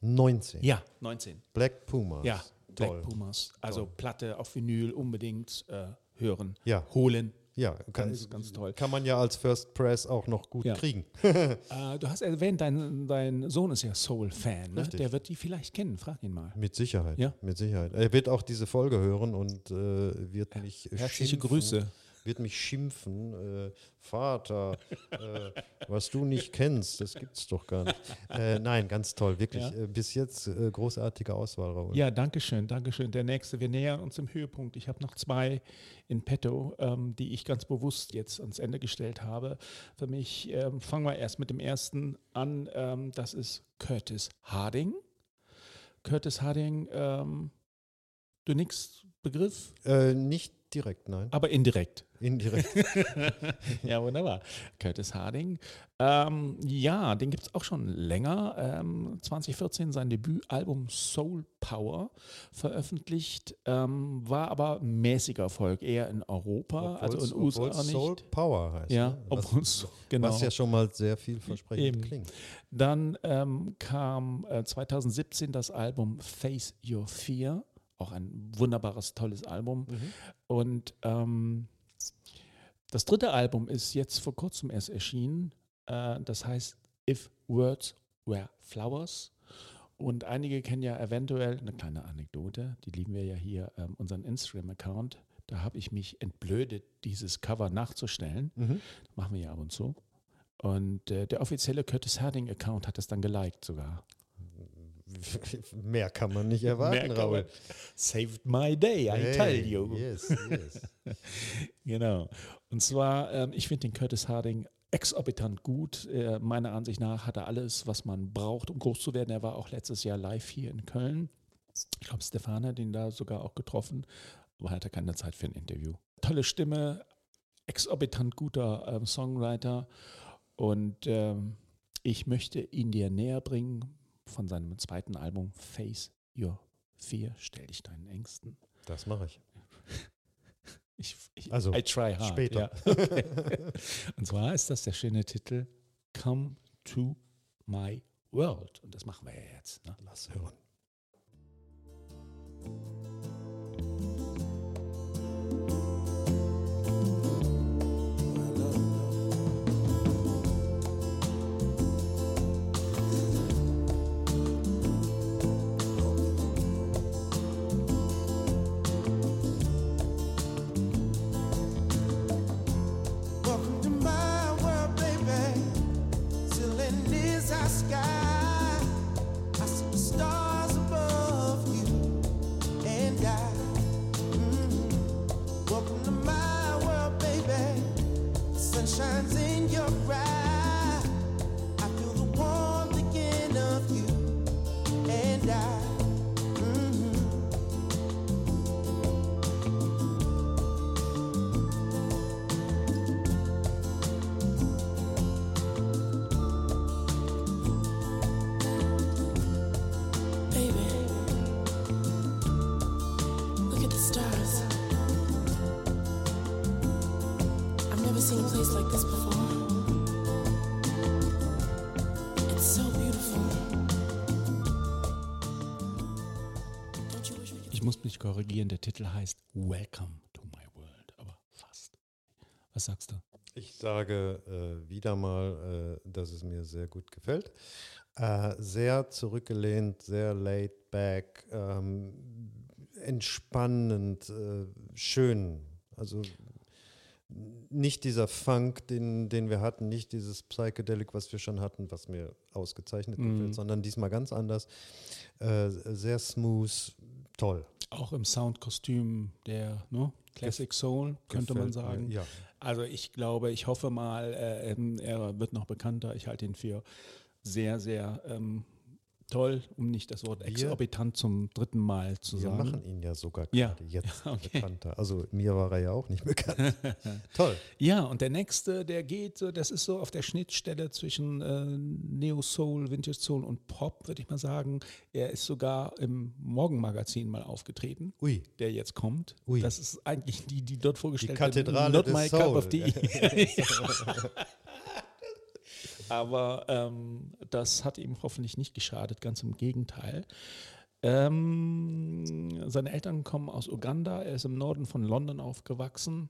19. 0.00 0.62
Ja, 0.62 0.82
19. 1.00 1.40
Black 1.54 1.86
Pumas. 1.86 2.24
Ja, 2.24 2.42
toll. 2.74 2.88
Black 3.00 3.02
Pumas. 3.02 3.52
Also 3.60 3.86
Platte 3.96 4.38
auf 4.38 4.54
Vinyl 4.54 4.90
unbedingt 4.92 5.64
äh, 5.68 5.86
hören, 6.14 6.56
Ja. 6.64 6.84
holen. 6.94 7.32
Ja, 7.54 7.72
kann, 7.92 8.08
Ganz, 8.08 8.30
ganz 8.30 8.50
toll. 8.50 8.72
kann 8.72 8.90
man 8.90 9.04
ja 9.04 9.18
als 9.20 9.36
First 9.36 9.74
Press 9.74 10.06
auch 10.06 10.26
noch 10.26 10.48
gut 10.48 10.64
Ja. 10.64 10.72
kriegen. 10.74 11.04
Äh, 11.22 11.98
du 11.98 12.08
hast 12.08 12.22
erwähnt, 12.22 12.62
dein, 12.62 13.06
dein 13.06 13.50
Sohn 13.50 13.70
ist 13.72 13.82
ja 13.82 13.94
Soul-Fan. 13.94 14.72
Ne? 14.72 14.88
Der 14.88 15.12
wird 15.12 15.28
die 15.28 15.36
vielleicht 15.36 15.74
kennen. 15.74 15.98
Frag 15.98 16.22
ihn 16.22 16.32
mal. 16.32 16.50
Mit 16.56 16.74
Sicherheit. 16.74 17.18
Ja. 17.18 17.34
Mit 17.42 17.58
Sicherheit. 17.58 17.92
Er 17.92 18.10
wird 18.12 18.28
auch 18.30 18.40
diese 18.40 18.66
Folge 18.66 18.98
hören 18.98 19.34
und 19.34 19.70
äh, 19.70 20.32
wird 20.32 20.56
mich 20.62 20.88
Herzliche 20.90 21.32
schimpfen, 21.32 21.48
Grüße. 21.50 21.86
Wird 22.24 22.38
mich 22.38 22.58
schimpfen, 22.60 23.34
äh, 23.34 23.72
Vater, 23.98 24.78
äh, 25.10 25.50
was 25.88 26.08
du 26.10 26.24
nicht 26.24 26.52
kennst, 26.52 27.00
das 27.00 27.14
gibt's 27.14 27.46
doch 27.48 27.66
gar 27.66 27.84
nicht. 27.84 27.96
Äh, 28.28 28.58
nein, 28.58 28.86
ganz 28.86 29.14
toll, 29.14 29.38
wirklich. 29.38 29.64
Ja. 29.64 29.82
Äh, 29.82 29.86
bis 29.88 30.14
jetzt 30.14 30.46
äh, 30.46 30.70
großartige 30.70 31.34
Auswahl, 31.34 31.72
Raoul. 31.72 31.96
Ja, 31.96 32.10
danke 32.10 32.40
schön, 32.40 32.66
danke 32.68 32.92
schön. 32.92 33.10
Der 33.10 33.24
nächste, 33.24 33.58
wir 33.60 33.68
nähern 33.68 34.00
uns 34.00 34.16
dem 34.16 34.32
Höhepunkt. 34.32 34.76
Ich 34.76 34.88
habe 34.88 35.02
noch 35.02 35.14
zwei 35.16 35.60
in 36.08 36.24
petto, 36.24 36.74
ähm, 36.78 37.16
die 37.16 37.32
ich 37.32 37.44
ganz 37.44 37.64
bewusst 37.64 38.14
jetzt 38.14 38.40
ans 38.40 38.58
Ende 38.58 38.78
gestellt 38.78 39.22
habe. 39.22 39.58
Für 39.96 40.06
mich 40.06 40.50
ähm, 40.52 40.80
fangen 40.80 41.04
wir 41.04 41.16
erst 41.16 41.38
mit 41.38 41.50
dem 41.50 41.58
ersten 41.58 42.16
an. 42.32 42.68
Ähm, 42.74 43.12
das 43.12 43.34
ist 43.34 43.64
Curtis 43.78 44.28
Harding. 44.44 44.94
Curtis 46.02 46.42
Harding, 46.42 46.88
ähm, 46.92 47.50
du 48.44 48.54
nix 48.54 49.06
Begriff, 49.22 49.72
Äh, 49.84 50.14
nicht 50.14 50.52
direkt, 50.74 51.08
nein. 51.08 51.28
aber 51.30 51.50
indirekt. 51.50 52.04
Indirekt. 52.20 52.68
ja, 53.82 54.00
wunderbar. 54.00 54.40
Curtis 54.78 55.12
Harding. 55.12 55.58
Ähm, 55.98 56.56
ja, 56.64 57.16
den 57.16 57.30
gibt 57.30 57.42
es 57.44 57.54
auch 57.54 57.64
schon 57.64 57.88
länger. 57.88 58.54
Ähm, 58.58 59.18
2014 59.22 59.90
sein 59.92 60.08
Debütalbum 60.08 60.88
Soul 60.88 61.44
Power 61.58 62.10
veröffentlicht, 62.52 63.56
ähm, 63.64 64.22
war 64.24 64.50
aber 64.52 64.78
mäßiger 64.80 65.44
Erfolg, 65.44 65.82
eher 65.82 66.08
in 66.10 66.22
Europa, 66.22 66.96
also 66.96 67.18
in 67.18 67.24
den 67.24 67.32
Obwohl's- 67.32 67.56
USA 67.58 67.62
obwohl's 67.62 67.86
nicht. 67.86 67.92
Soul 67.92 68.16
Power 68.30 68.72
heißt. 68.72 68.90
ja, 68.92 69.10
ne? 69.10 69.18
was, 69.28 69.44
obwohl 69.44 69.62
es, 69.62 69.86
genau. 70.08 70.28
was 70.28 70.40
ja 70.40 70.50
schon 70.50 70.70
mal 70.70 70.92
sehr 70.92 71.16
vielversprechend 71.16 71.86
Eben. 71.86 72.00
klingt. 72.02 72.32
Dann 72.70 73.18
ähm, 73.24 73.74
kam 73.78 74.46
äh, 74.48 74.62
2017 74.64 75.50
das 75.52 75.70
Album 75.70 76.20
Face 76.20 76.74
Your 76.88 77.06
Fear, 77.08 77.64
auch 78.02 78.12
ein 78.12 78.50
wunderbares, 78.56 79.14
tolles 79.14 79.44
Album. 79.44 79.86
Und 80.46 80.94
ähm, 81.02 81.68
das 82.90 83.04
dritte 83.06 83.32
Album 83.32 83.68
ist 83.68 83.94
jetzt 83.94 84.18
vor 84.18 84.34
kurzem 84.34 84.70
erst 84.70 84.90
erschienen. 84.90 85.52
Äh, 85.86 86.20
das 86.20 86.44
heißt 86.44 86.76
If 87.08 87.30
Words 87.48 87.94
Were 88.26 88.50
Flowers. 88.60 89.32
Und 89.96 90.24
einige 90.24 90.62
kennen 90.62 90.82
ja 90.82 90.98
eventuell 90.98 91.58
eine 91.58 91.72
kleine 91.72 92.04
Anekdote, 92.04 92.76
die 92.84 92.90
lieben 92.90 93.14
wir 93.14 93.24
ja 93.24 93.36
hier, 93.36 93.72
ähm, 93.78 93.94
unseren 93.98 94.24
Instagram-Account. 94.24 95.22
Da 95.46 95.62
habe 95.62 95.78
ich 95.78 95.92
mich 95.92 96.20
entblödet, 96.20 96.84
dieses 97.04 97.40
Cover 97.40 97.70
nachzustellen. 97.70 98.50
Machen 99.16 99.34
wir 99.34 99.42
ja 99.42 99.52
ab 99.52 99.58
und 99.58 99.70
zu. 99.70 99.94
Und 100.58 101.10
äh, 101.10 101.26
der 101.26 101.40
offizielle 101.40 101.84
Curtis 101.84 102.20
Harding-Account 102.20 102.86
hat 102.86 102.98
es 102.98 103.06
dann 103.06 103.20
geliked 103.20 103.64
sogar. 103.64 104.04
Mehr 105.82 106.10
kann 106.10 106.32
man 106.32 106.48
nicht 106.48 106.64
erwarten, 106.64 107.08
Mehr 107.12 107.26
man- 107.28 107.44
Saved 107.94 108.44
my 108.46 108.76
day, 108.76 109.06
I 109.06 109.10
Hey, 109.10 109.32
tell 109.32 109.66
you. 109.66 109.96
Yes, 109.96 110.28
yes. 110.50 110.80
Genau. 111.84 112.28
Und 112.70 112.82
zwar, 112.82 113.32
ähm, 113.32 113.52
ich 113.52 113.68
finde 113.68 113.88
den 113.88 113.92
Curtis 113.92 114.28
Harding 114.28 114.66
exorbitant 114.90 115.62
gut. 115.62 116.06
Äh, 116.06 116.38
meiner 116.38 116.72
Ansicht 116.72 117.00
nach 117.00 117.26
hat 117.26 117.36
er 117.36 117.46
alles, 117.46 117.86
was 117.86 118.04
man 118.04 118.32
braucht, 118.32 118.70
um 118.70 118.78
groß 118.78 119.00
zu 119.00 119.14
werden. 119.14 119.30
Er 119.30 119.42
war 119.42 119.56
auch 119.56 119.70
letztes 119.70 120.04
Jahr 120.04 120.18
live 120.18 120.48
hier 120.48 120.70
in 120.70 120.84
Köln. 120.84 121.28
Ich 122.00 122.08
glaube, 122.08 122.22
Stefan 122.22 122.66
hat 122.66 122.78
ihn 122.78 122.92
da 122.92 123.10
sogar 123.10 123.42
auch 123.42 123.54
getroffen, 123.54 124.06
aber 124.60 124.70
hatte 124.70 124.90
keine 124.90 125.14
Zeit 125.14 125.34
für 125.34 125.46
ein 125.46 125.52
Interview. 125.52 125.94
Tolle 126.20 126.44
Stimme, 126.44 127.04
exorbitant 127.66 128.36
guter 128.36 128.84
ähm, 128.88 129.06
Songwriter 129.06 129.88
und 130.56 131.06
ähm, 131.06 131.56
ich 132.02 132.26
möchte 132.26 132.60
ihn 132.60 132.90
dir 132.90 133.08
näher 133.10 133.40
bringen 133.40 133.96
von 134.26 134.48
seinem 134.48 134.78
zweiten 134.78 135.16
Album 135.16 135.52
Face 135.52 136.10
Your 136.36 136.58
Fear. 136.96 137.34
Stell 137.38 137.66
dich 137.66 137.82
deinen 137.82 138.06
Ängsten. 138.08 138.56
Das 138.86 139.06
mache 139.06 139.26
ich. 139.26 139.40
Ich, 140.98 141.16
ich, 141.34 141.52
Also, 141.52 141.72
I 141.72 141.82
try 141.82 142.14
hard. 142.14 142.28
später. 142.28 142.70
Ja, 142.86 142.92
okay. 142.92 143.72
Und 144.16 144.24
zwar 144.26 144.54
ist 144.54 144.70
das 144.70 144.82
der 144.82 144.92
schöne 144.92 145.24
Titel 145.24 145.66
Come 146.12 146.54
to 146.84 147.16
My 147.66 148.00
World. 148.30 148.80
Und 148.84 148.94
das 148.94 149.04
machen 149.04 149.26
wir 149.26 149.34
ja 149.34 149.56
jetzt. 149.56 149.84
Ne? 149.84 149.96
Lass 150.04 150.28
hören. 150.32 150.52
Korrigieren, 228.22 228.68
der 228.68 228.80
Titel 228.80 229.04
heißt 229.04 229.36
Welcome 229.52 230.20
to 230.32 230.42
My 230.44 230.80
World, 230.80 231.12
aber 231.16 231.36
fast. 231.50 231.98
Was 232.72 232.84
sagst 232.84 233.10
du? 233.10 233.16
Ich 233.54 233.74
sage 233.74 234.40
äh, 234.46 234.88
wieder 234.88 235.16
mal, 235.16 235.98
äh, 236.04 236.08
dass 236.08 236.30
es 236.30 236.44
mir 236.44 236.62
sehr 236.62 236.86
gut 236.86 237.10
gefällt. 237.10 237.50
Äh, 238.14 238.54
sehr 238.58 239.10
zurückgelehnt, 239.10 240.02
sehr 240.02 240.34
laid 240.34 240.88
back, 240.92 241.44
ähm, 241.50 242.12
entspannend, 243.02 244.30
äh, 244.30 244.66
schön. 244.94 245.60
Also 245.96 246.22
nicht 247.70 248.04
dieser 248.04 248.28
Funk, 248.28 248.86
den, 248.86 249.30
den 249.30 249.50
wir 249.50 249.60
hatten, 249.60 249.88
nicht 249.88 250.12
dieses 250.12 250.44
Psychedelic, 250.44 251.12
was 251.12 251.32
wir 251.32 251.40
schon 251.40 251.60
hatten, 251.60 251.90
was 251.90 252.06
mir 252.06 252.36
ausgezeichnet 252.52 253.18
gefällt, 253.18 253.54
sondern 253.56 253.82
diesmal 253.82 254.10
ganz 254.10 254.32
anders. 254.32 254.68
Äh, 255.40 255.70
sehr 255.70 256.20
smooth, 256.20 256.94
toll. 257.36 257.66
Auch 257.92 258.12
im 258.12 258.24
Soundkostüm 258.24 259.30
der 259.46 259.82
ne? 259.90 260.12
Classic 260.34 260.72
Soul, 260.72 261.16
könnte 261.28 261.54
man 261.54 261.68
Gefällt 261.68 261.84
mir, 261.86 261.90
sagen. 261.90 262.10
Ja. 262.10 262.26
Also 262.58 262.82
ich 262.82 263.12
glaube, 263.12 263.50
ich 263.50 263.66
hoffe 263.66 263.90
mal, 263.90 264.32
äh, 264.34 264.70
ähm, 264.70 264.98
er 264.98 265.38
wird 265.38 265.52
noch 265.52 265.66
bekannter. 265.66 266.14
Ich 266.14 266.26
halte 266.26 266.44
ihn 266.46 266.54
für 266.54 266.82
sehr, 267.42 267.80
sehr 267.80 268.22
ähm, 268.26 268.64
toll, 269.32 269.62
um 269.76 269.90
nicht 269.90 270.10
das 270.10 270.24
Wort 270.26 270.40
Wir- 270.40 270.48
exorbitant 270.48 271.16
zum 271.16 271.48
dritten 271.54 271.78
Mal 271.78 272.18
zu 272.20 272.36
Wir 272.36 272.42
sagen. 272.50 272.56
machen 272.58 272.84
ihn 272.84 273.02
ja 273.02 273.14
sogar 273.14 273.48
Ja. 273.52 273.68
gerade 273.68 273.84
jetzt 273.84 274.22
Okay. 274.26 274.48
bekannter. 274.52 274.98
Also 274.98 275.26
mir 275.32 275.54
war 275.56 275.72
er 275.72 275.78
ja 275.78 275.92
auch 275.92 276.08
nicht 276.08 276.24
bekannt. 276.24 276.74
Toll. 277.34 277.56
Ja, 277.78 278.02
und 278.04 278.20
der 278.20 278.30
nächste, 278.30 278.84
der 278.84 279.02
geht, 279.02 279.42
das 279.54 279.70
ist 279.70 279.84
so 279.84 279.98
auf 279.98 280.10
der 280.10 280.22
Schnittstelle 280.22 280.90
zwischen 280.90 281.40
äh, 281.40 281.64
Neo 281.66 282.42
Soul, 282.42 282.90
Vintage 282.90 283.18
Soul 283.18 283.44
und 283.44 283.66
Pop, 283.66 284.06
würde 284.06 284.22
ich 284.22 284.28
mal 284.28 284.38
sagen. 284.38 284.80
Er 285.12 285.30
ist 285.30 285.44
sogar 285.46 285.98
im 285.98 286.34
Morgenmagazin 286.38 287.28
mal 287.28 287.42
aufgetreten, 287.42 288.12
Ui. 288.20 288.42
der 288.58 288.70
jetzt 288.72 288.94
kommt. 288.94 289.34
Ui. 289.46 289.60
Das 289.60 289.78
ist 289.78 290.06
eigentlich 290.06 290.46
die, 290.46 290.62
die 290.62 290.78
dort 290.78 290.98
vorgestellt 290.98 291.38
Kathedrale 291.38 291.92
Not 291.92 292.06
des 292.06 292.14
my 292.14 292.28
Soul. 292.28 292.40
cup 292.40 292.54
of 292.56 292.68
tea. 292.68 292.92
Aber 296.12 296.66
ähm, 296.68 297.32
das 297.48 297.86
hat 297.86 297.96
ihm 297.96 298.22
hoffentlich 298.22 298.58
nicht 298.58 298.74
geschadet, 298.74 299.22
ganz 299.22 299.42
im 299.42 299.56
Gegenteil. 299.56 300.26
Ähm, 301.02 302.68
seine 302.68 302.92
Eltern 302.92 303.24
kommen 303.24 303.48
aus 303.48 303.66
Uganda, 303.66 304.22
er 304.22 304.34
ist 304.34 304.44
im 304.44 304.54
Norden 304.54 304.84
von 304.84 305.04
London 305.04 305.40
aufgewachsen. 305.40 306.28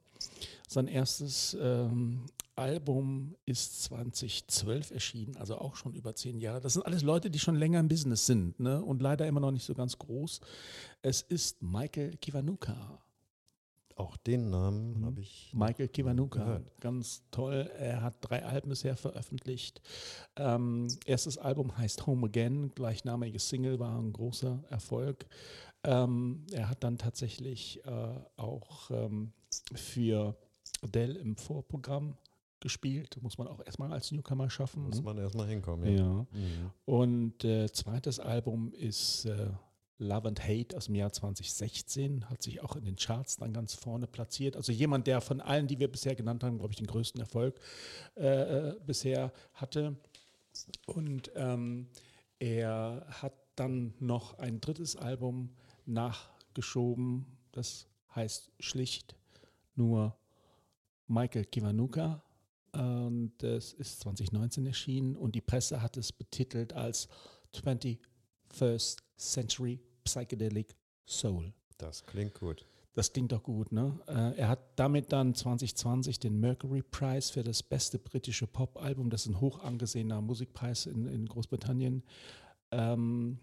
Sein 0.68 0.86
erstes 0.86 1.56
ähm, 1.60 2.26
Album 2.54 3.34
ist 3.44 3.82
2012 3.82 4.92
erschienen, 4.92 5.36
also 5.36 5.58
auch 5.58 5.74
schon 5.74 5.94
über 5.94 6.14
zehn 6.14 6.38
Jahre. 6.38 6.60
Das 6.60 6.74
sind 6.74 6.86
alles 6.86 7.02
Leute, 7.02 7.28
die 7.28 7.40
schon 7.40 7.56
länger 7.56 7.80
im 7.80 7.88
Business 7.88 8.24
sind 8.24 8.60
ne? 8.60 8.80
und 8.80 9.02
leider 9.02 9.26
immer 9.26 9.40
noch 9.40 9.50
nicht 9.50 9.66
so 9.66 9.74
ganz 9.74 9.98
groß. 9.98 10.38
Es 11.02 11.22
ist 11.22 11.60
Michael 11.60 12.16
Kiwanuka. 12.18 13.02
Auch 14.02 14.16
den 14.16 14.50
Namen 14.50 15.04
habe 15.04 15.20
ich. 15.20 15.52
Michael 15.54 15.86
Kiwanuka, 15.86 16.40
gehört. 16.40 16.80
ganz 16.80 17.22
toll. 17.30 17.70
Er 17.78 18.02
hat 18.02 18.16
drei 18.20 18.44
Alben 18.44 18.70
bisher 18.70 18.96
veröffentlicht. 18.96 19.80
Ähm, 20.34 20.88
erstes 21.06 21.38
Album 21.38 21.78
heißt 21.78 22.04
Home 22.08 22.26
Again, 22.26 22.72
gleichnamige 22.74 23.38
Single 23.38 23.78
war 23.78 23.96
ein 23.96 24.12
großer 24.12 24.64
Erfolg. 24.70 25.24
Ähm, 25.84 26.44
er 26.50 26.68
hat 26.68 26.82
dann 26.82 26.98
tatsächlich 26.98 27.80
äh, 27.84 28.14
auch 28.36 28.90
ähm, 28.90 29.32
für 29.72 30.36
Adele 30.82 31.20
im 31.20 31.36
Vorprogramm 31.36 32.16
gespielt. 32.58 33.22
Muss 33.22 33.38
man 33.38 33.46
auch 33.46 33.64
erstmal 33.64 33.92
als 33.92 34.10
Newcomer 34.10 34.50
schaffen. 34.50 34.82
Muss 34.82 34.96
ne? 34.96 35.02
man 35.02 35.18
erstmal 35.18 35.46
hinkommen. 35.46 35.86
Ja. 35.86 36.02
ja. 36.02 36.26
Mhm. 36.32 36.70
Und 36.86 37.44
äh, 37.44 37.70
zweites 37.70 38.18
Album 38.18 38.72
ist 38.72 39.26
äh, 39.26 39.46
Love 39.98 40.28
and 40.28 40.42
Hate 40.42 40.76
aus 40.76 40.86
dem 40.86 40.94
Jahr 40.96 41.12
2016, 41.12 42.28
hat 42.28 42.42
sich 42.42 42.62
auch 42.62 42.76
in 42.76 42.84
den 42.84 42.96
Charts 42.96 43.36
dann 43.36 43.52
ganz 43.52 43.74
vorne 43.74 44.06
platziert. 44.06 44.56
Also 44.56 44.72
jemand, 44.72 45.06
der 45.06 45.20
von 45.20 45.40
allen, 45.40 45.66
die 45.66 45.78
wir 45.78 45.90
bisher 45.90 46.14
genannt 46.14 46.42
haben, 46.42 46.58
glaube 46.58 46.72
ich, 46.72 46.78
den 46.78 46.86
größten 46.86 47.20
Erfolg 47.20 47.60
äh, 48.16 48.70
äh, 48.70 48.76
bisher 48.84 49.32
hatte. 49.54 49.96
Und 50.86 51.30
ähm, 51.34 51.88
er 52.38 53.06
hat 53.08 53.34
dann 53.54 53.94
noch 54.00 54.38
ein 54.38 54.60
drittes 54.60 54.96
Album 54.96 55.50
nachgeschoben, 55.86 57.26
das 57.52 57.86
heißt 58.14 58.50
schlicht 58.60 59.14
nur 59.74 60.16
Michael 61.06 61.44
Kiwanuka. 61.44 62.22
Und 62.72 63.34
das 63.38 63.74
ist 63.74 64.00
2019 64.00 64.66
erschienen 64.66 65.16
und 65.16 65.34
die 65.34 65.42
Presse 65.42 65.82
hat 65.82 65.98
es 65.98 66.10
betitelt 66.10 66.72
als 66.72 67.08
21st 68.52 68.98
Century 69.16 69.80
Psychedelic 70.04 70.74
Soul. 71.06 71.52
Das 71.78 72.04
klingt 72.04 72.34
gut. 72.34 72.66
Das 72.94 73.12
klingt 73.12 73.32
doch 73.32 73.42
gut, 73.42 73.72
ne? 73.72 73.98
Äh, 74.06 74.38
er 74.38 74.48
hat 74.48 74.60
damit 74.76 75.12
dann 75.12 75.34
2020 75.34 76.18
den 76.18 76.38
Mercury 76.38 76.82
Prize 76.82 77.32
für 77.32 77.42
das 77.42 77.62
beste 77.62 77.98
britische 77.98 78.46
Pop-Album, 78.46 79.08
das 79.08 79.22
ist 79.22 79.28
ein 79.28 79.40
hoch 79.40 79.60
angesehener 79.60 80.20
Musikpreis 80.20 80.84
in, 80.84 81.06
in 81.06 81.26
Großbritannien, 81.26 82.02
ähm, 82.70 83.38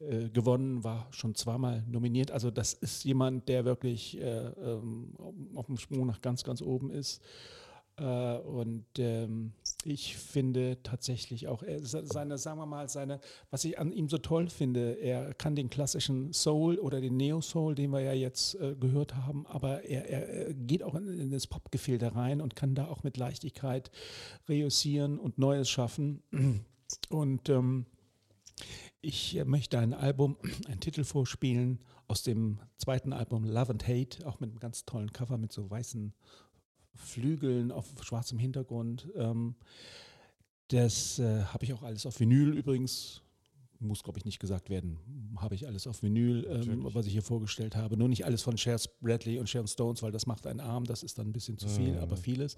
äh, 0.00 0.28
gewonnen, 0.28 0.84
war 0.84 1.08
schon 1.12 1.34
zweimal 1.34 1.82
nominiert. 1.88 2.30
Also 2.30 2.50
das 2.50 2.74
ist 2.74 3.04
jemand, 3.04 3.48
der 3.48 3.64
wirklich 3.64 4.20
äh, 4.20 4.48
ähm, 4.48 5.14
auf 5.54 5.66
dem 5.66 5.78
Sprung 5.78 6.06
nach 6.06 6.20
ganz, 6.20 6.44
ganz 6.44 6.60
oben 6.60 6.90
ist. 6.90 7.22
Äh, 7.96 8.38
und 8.38 8.86
ähm, 8.98 9.52
ich 9.84 10.16
finde 10.16 10.82
tatsächlich 10.82 11.46
auch, 11.46 11.62
er, 11.62 11.80
se- 11.84 12.04
seine, 12.06 12.38
sagen 12.38 12.58
wir 12.58 12.66
mal, 12.66 12.88
seine, 12.88 13.20
was 13.50 13.64
ich 13.64 13.78
an 13.78 13.92
ihm 13.92 14.08
so 14.08 14.18
toll 14.18 14.48
finde, 14.48 14.94
er 14.94 15.32
kann 15.34 15.54
den 15.54 15.70
klassischen 15.70 16.32
Soul 16.32 16.78
oder 16.78 17.00
den 17.00 17.16
Neo-Soul, 17.16 17.74
den 17.76 17.90
wir 17.92 18.00
ja 18.00 18.12
jetzt 18.12 18.56
äh, 18.56 18.74
gehört 18.74 19.14
haben, 19.14 19.46
aber 19.46 19.84
er, 19.84 20.08
er 20.08 20.28
er 20.48 20.54
geht 20.54 20.82
auch 20.82 20.94
in, 20.96 21.08
in 21.08 21.30
das 21.30 21.46
Popgefilde 21.46 22.14
rein 22.16 22.40
und 22.40 22.56
kann 22.56 22.74
da 22.74 22.88
auch 22.88 23.04
mit 23.04 23.16
Leichtigkeit 23.16 23.90
reüssieren 24.48 25.18
und 25.18 25.38
Neues 25.38 25.68
schaffen. 25.70 26.22
Und 27.08 27.48
ähm, 27.48 27.86
ich 29.00 29.36
äh, 29.36 29.44
möchte 29.44 29.78
ein 29.78 29.94
Album, 29.94 30.36
einen 30.68 30.80
Titel 30.80 31.04
vorspielen 31.04 31.80
aus 32.06 32.22
dem 32.22 32.58
zweiten 32.76 33.12
Album 33.12 33.44
Love 33.44 33.70
and 33.70 33.88
Hate, 33.88 34.26
auch 34.26 34.40
mit 34.40 34.50
einem 34.50 34.58
ganz 34.60 34.84
tollen 34.84 35.12
Cover 35.12 35.38
mit 35.38 35.52
so 35.52 35.68
weißen 35.70 36.12
Flügeln 36.94 37.70
auf 37.72 37.86
schwarzem 38.02 38.38
Hintergrund. 38.38 39.08
Ähm, 39.16 39.54
das 40.68 41.18
äh, 41.18 41.42
habe 41.44 41.64
ich 41.64 41.72
auch 41.72 41.82
alles 41.82 42.06
auf 42.06 42.18
Vinyl 42.20 42.54
übrigens. 42.56 43.20
Muss, 43.80 44.02
glaube 44.02 44.18
ich, 44.18 44.24
nicht 44.24 44.38
gesagt 44.38 44.70
werden. 44.70 44.98
Habe 45.36 45.54
ich 45.56 45.66
alles 45.66 45.86
auf 45.86 46.02
Vinyl, 46.02 46.46
ähm, 46.48 46.86
was 46.94 47.06
ich 47.06 47.12
hier 47.12 47.22
vorgestellt 47.22 47.76
habe. 47.76 47.96
Nur 47.98 48.08
nicht 48.08 48.24
alles 48.24 48.40
von 48.40 48.56
Shares 48.56 48.88
Bradley 49.00 49.38
und 49.38 49.48
Sharon 49.50 49.66
Stones, 49.66 50.02
weil 50.02 50.12
das 50.12 50.26
macht 50.26 50.46
einen 50.46 50.60
Arm. 50.60 50.84
Das 50.84 51.02
ist 51.02 51.18
dann 51.18 51.28
ein 51.28 51.32
bisschen 51.32 51.58
zu 51.58 51.68
viel, 51.68 51.92
Mhm. 51.92 51.98
aber 51.98 52.16
vieles. 52.16 52.56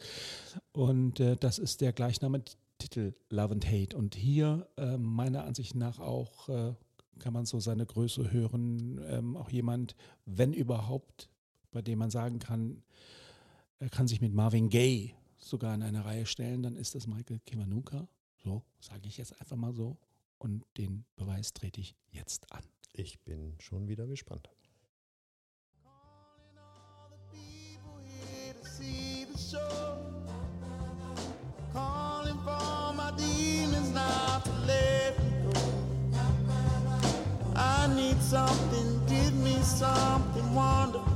Und 0.72 1.18
äh, 1.18 1.36
das 1.36 1.58
ist 1.58 1.80
der 1.80 1.92
gleichnamige 1.92 2.52
Titel 2.78 3.14
Love 3.30 3.54
and 3.54 3.66
Hate. 3.66 3.96
Und 3.96 4.14
hier 4.14 4.68
äh, 4.76 4.98
meiner 4.98 5.44
Ansicht 5.44 5.74
nach 5.74 5.98
auch 5.98 6.48
äh, 6.48 6.74
kann 7.18 7.32
man 7.32 7.46
so 7.46 7.58
seine 7.58 7.86
Größe 7.86 8.30
hören. 8.30 9.00
Ähm, 9.08 9.36
auch 9.36 9.50
jemand, 9.50 9.96
wenn 10.26 10.52
überhaupt, 10.52 11.28
bei 11.72 11.82
dem 11.82 11.98
man 11.98 12.10
sagen 12.10 12.38
kann, 12.38 12.82
er 13.78 13.90
kann 13.90 14.08
sich 14.08 14.20
mit 14.20 14.32
Marvin 14.32 14.68
Gaye 14.68 15.14
sogar 15.38 15.74
in 15.74 15.82
eine 15.82 16.04
Reihe 16.04 16.26
stellen, 16.26 16.62
dann 16.62 16.76
ist 16.76 16.94
das 16.94 17.06
Michael 17.06 17.40
Kiwanuka. 17.40 18.08
So, 18.42 18.62
sage 18.80 19.08
ich 19.08 19.18
jetzt 19.18 19.40
einfach 19.40 19.56
mal 19.56 19.72
so. 19.72 19.96
Und 20.38 20.64
den 20.76 21.04
Beweis 21.16 21.52
trete 21.52 21.80
ich 21.80 21.96
jetzt 22.10 22.52
an. 22.52 22.64
Ich 22.92 23.20
bin 23.20 23.54
schon 23.58 23.88
wieder 23.88 24.06
gespannt. 24.06 24.48
people 27.32 28.00
here 28.04 28.54
to 28.54 28.66
see 28.68 29.26
the 29.30 29.38
show. 29.38 29.96
Calling 31.72 32.38
for 32.44 32.92
my 32.94 33.10
demons 33.16 33.90
now 33.92 34.40
to 34.44 34.52
let 34.66 35.18
me 35.18 35.52
go. 35.52 35.60
I 37.54 37.88
need 37.94 38.20
something, 38.22 39.00
give 39.06 39.34
me 39.34 39.60
something 39.62 40.54
wonderful. 40.54 41.15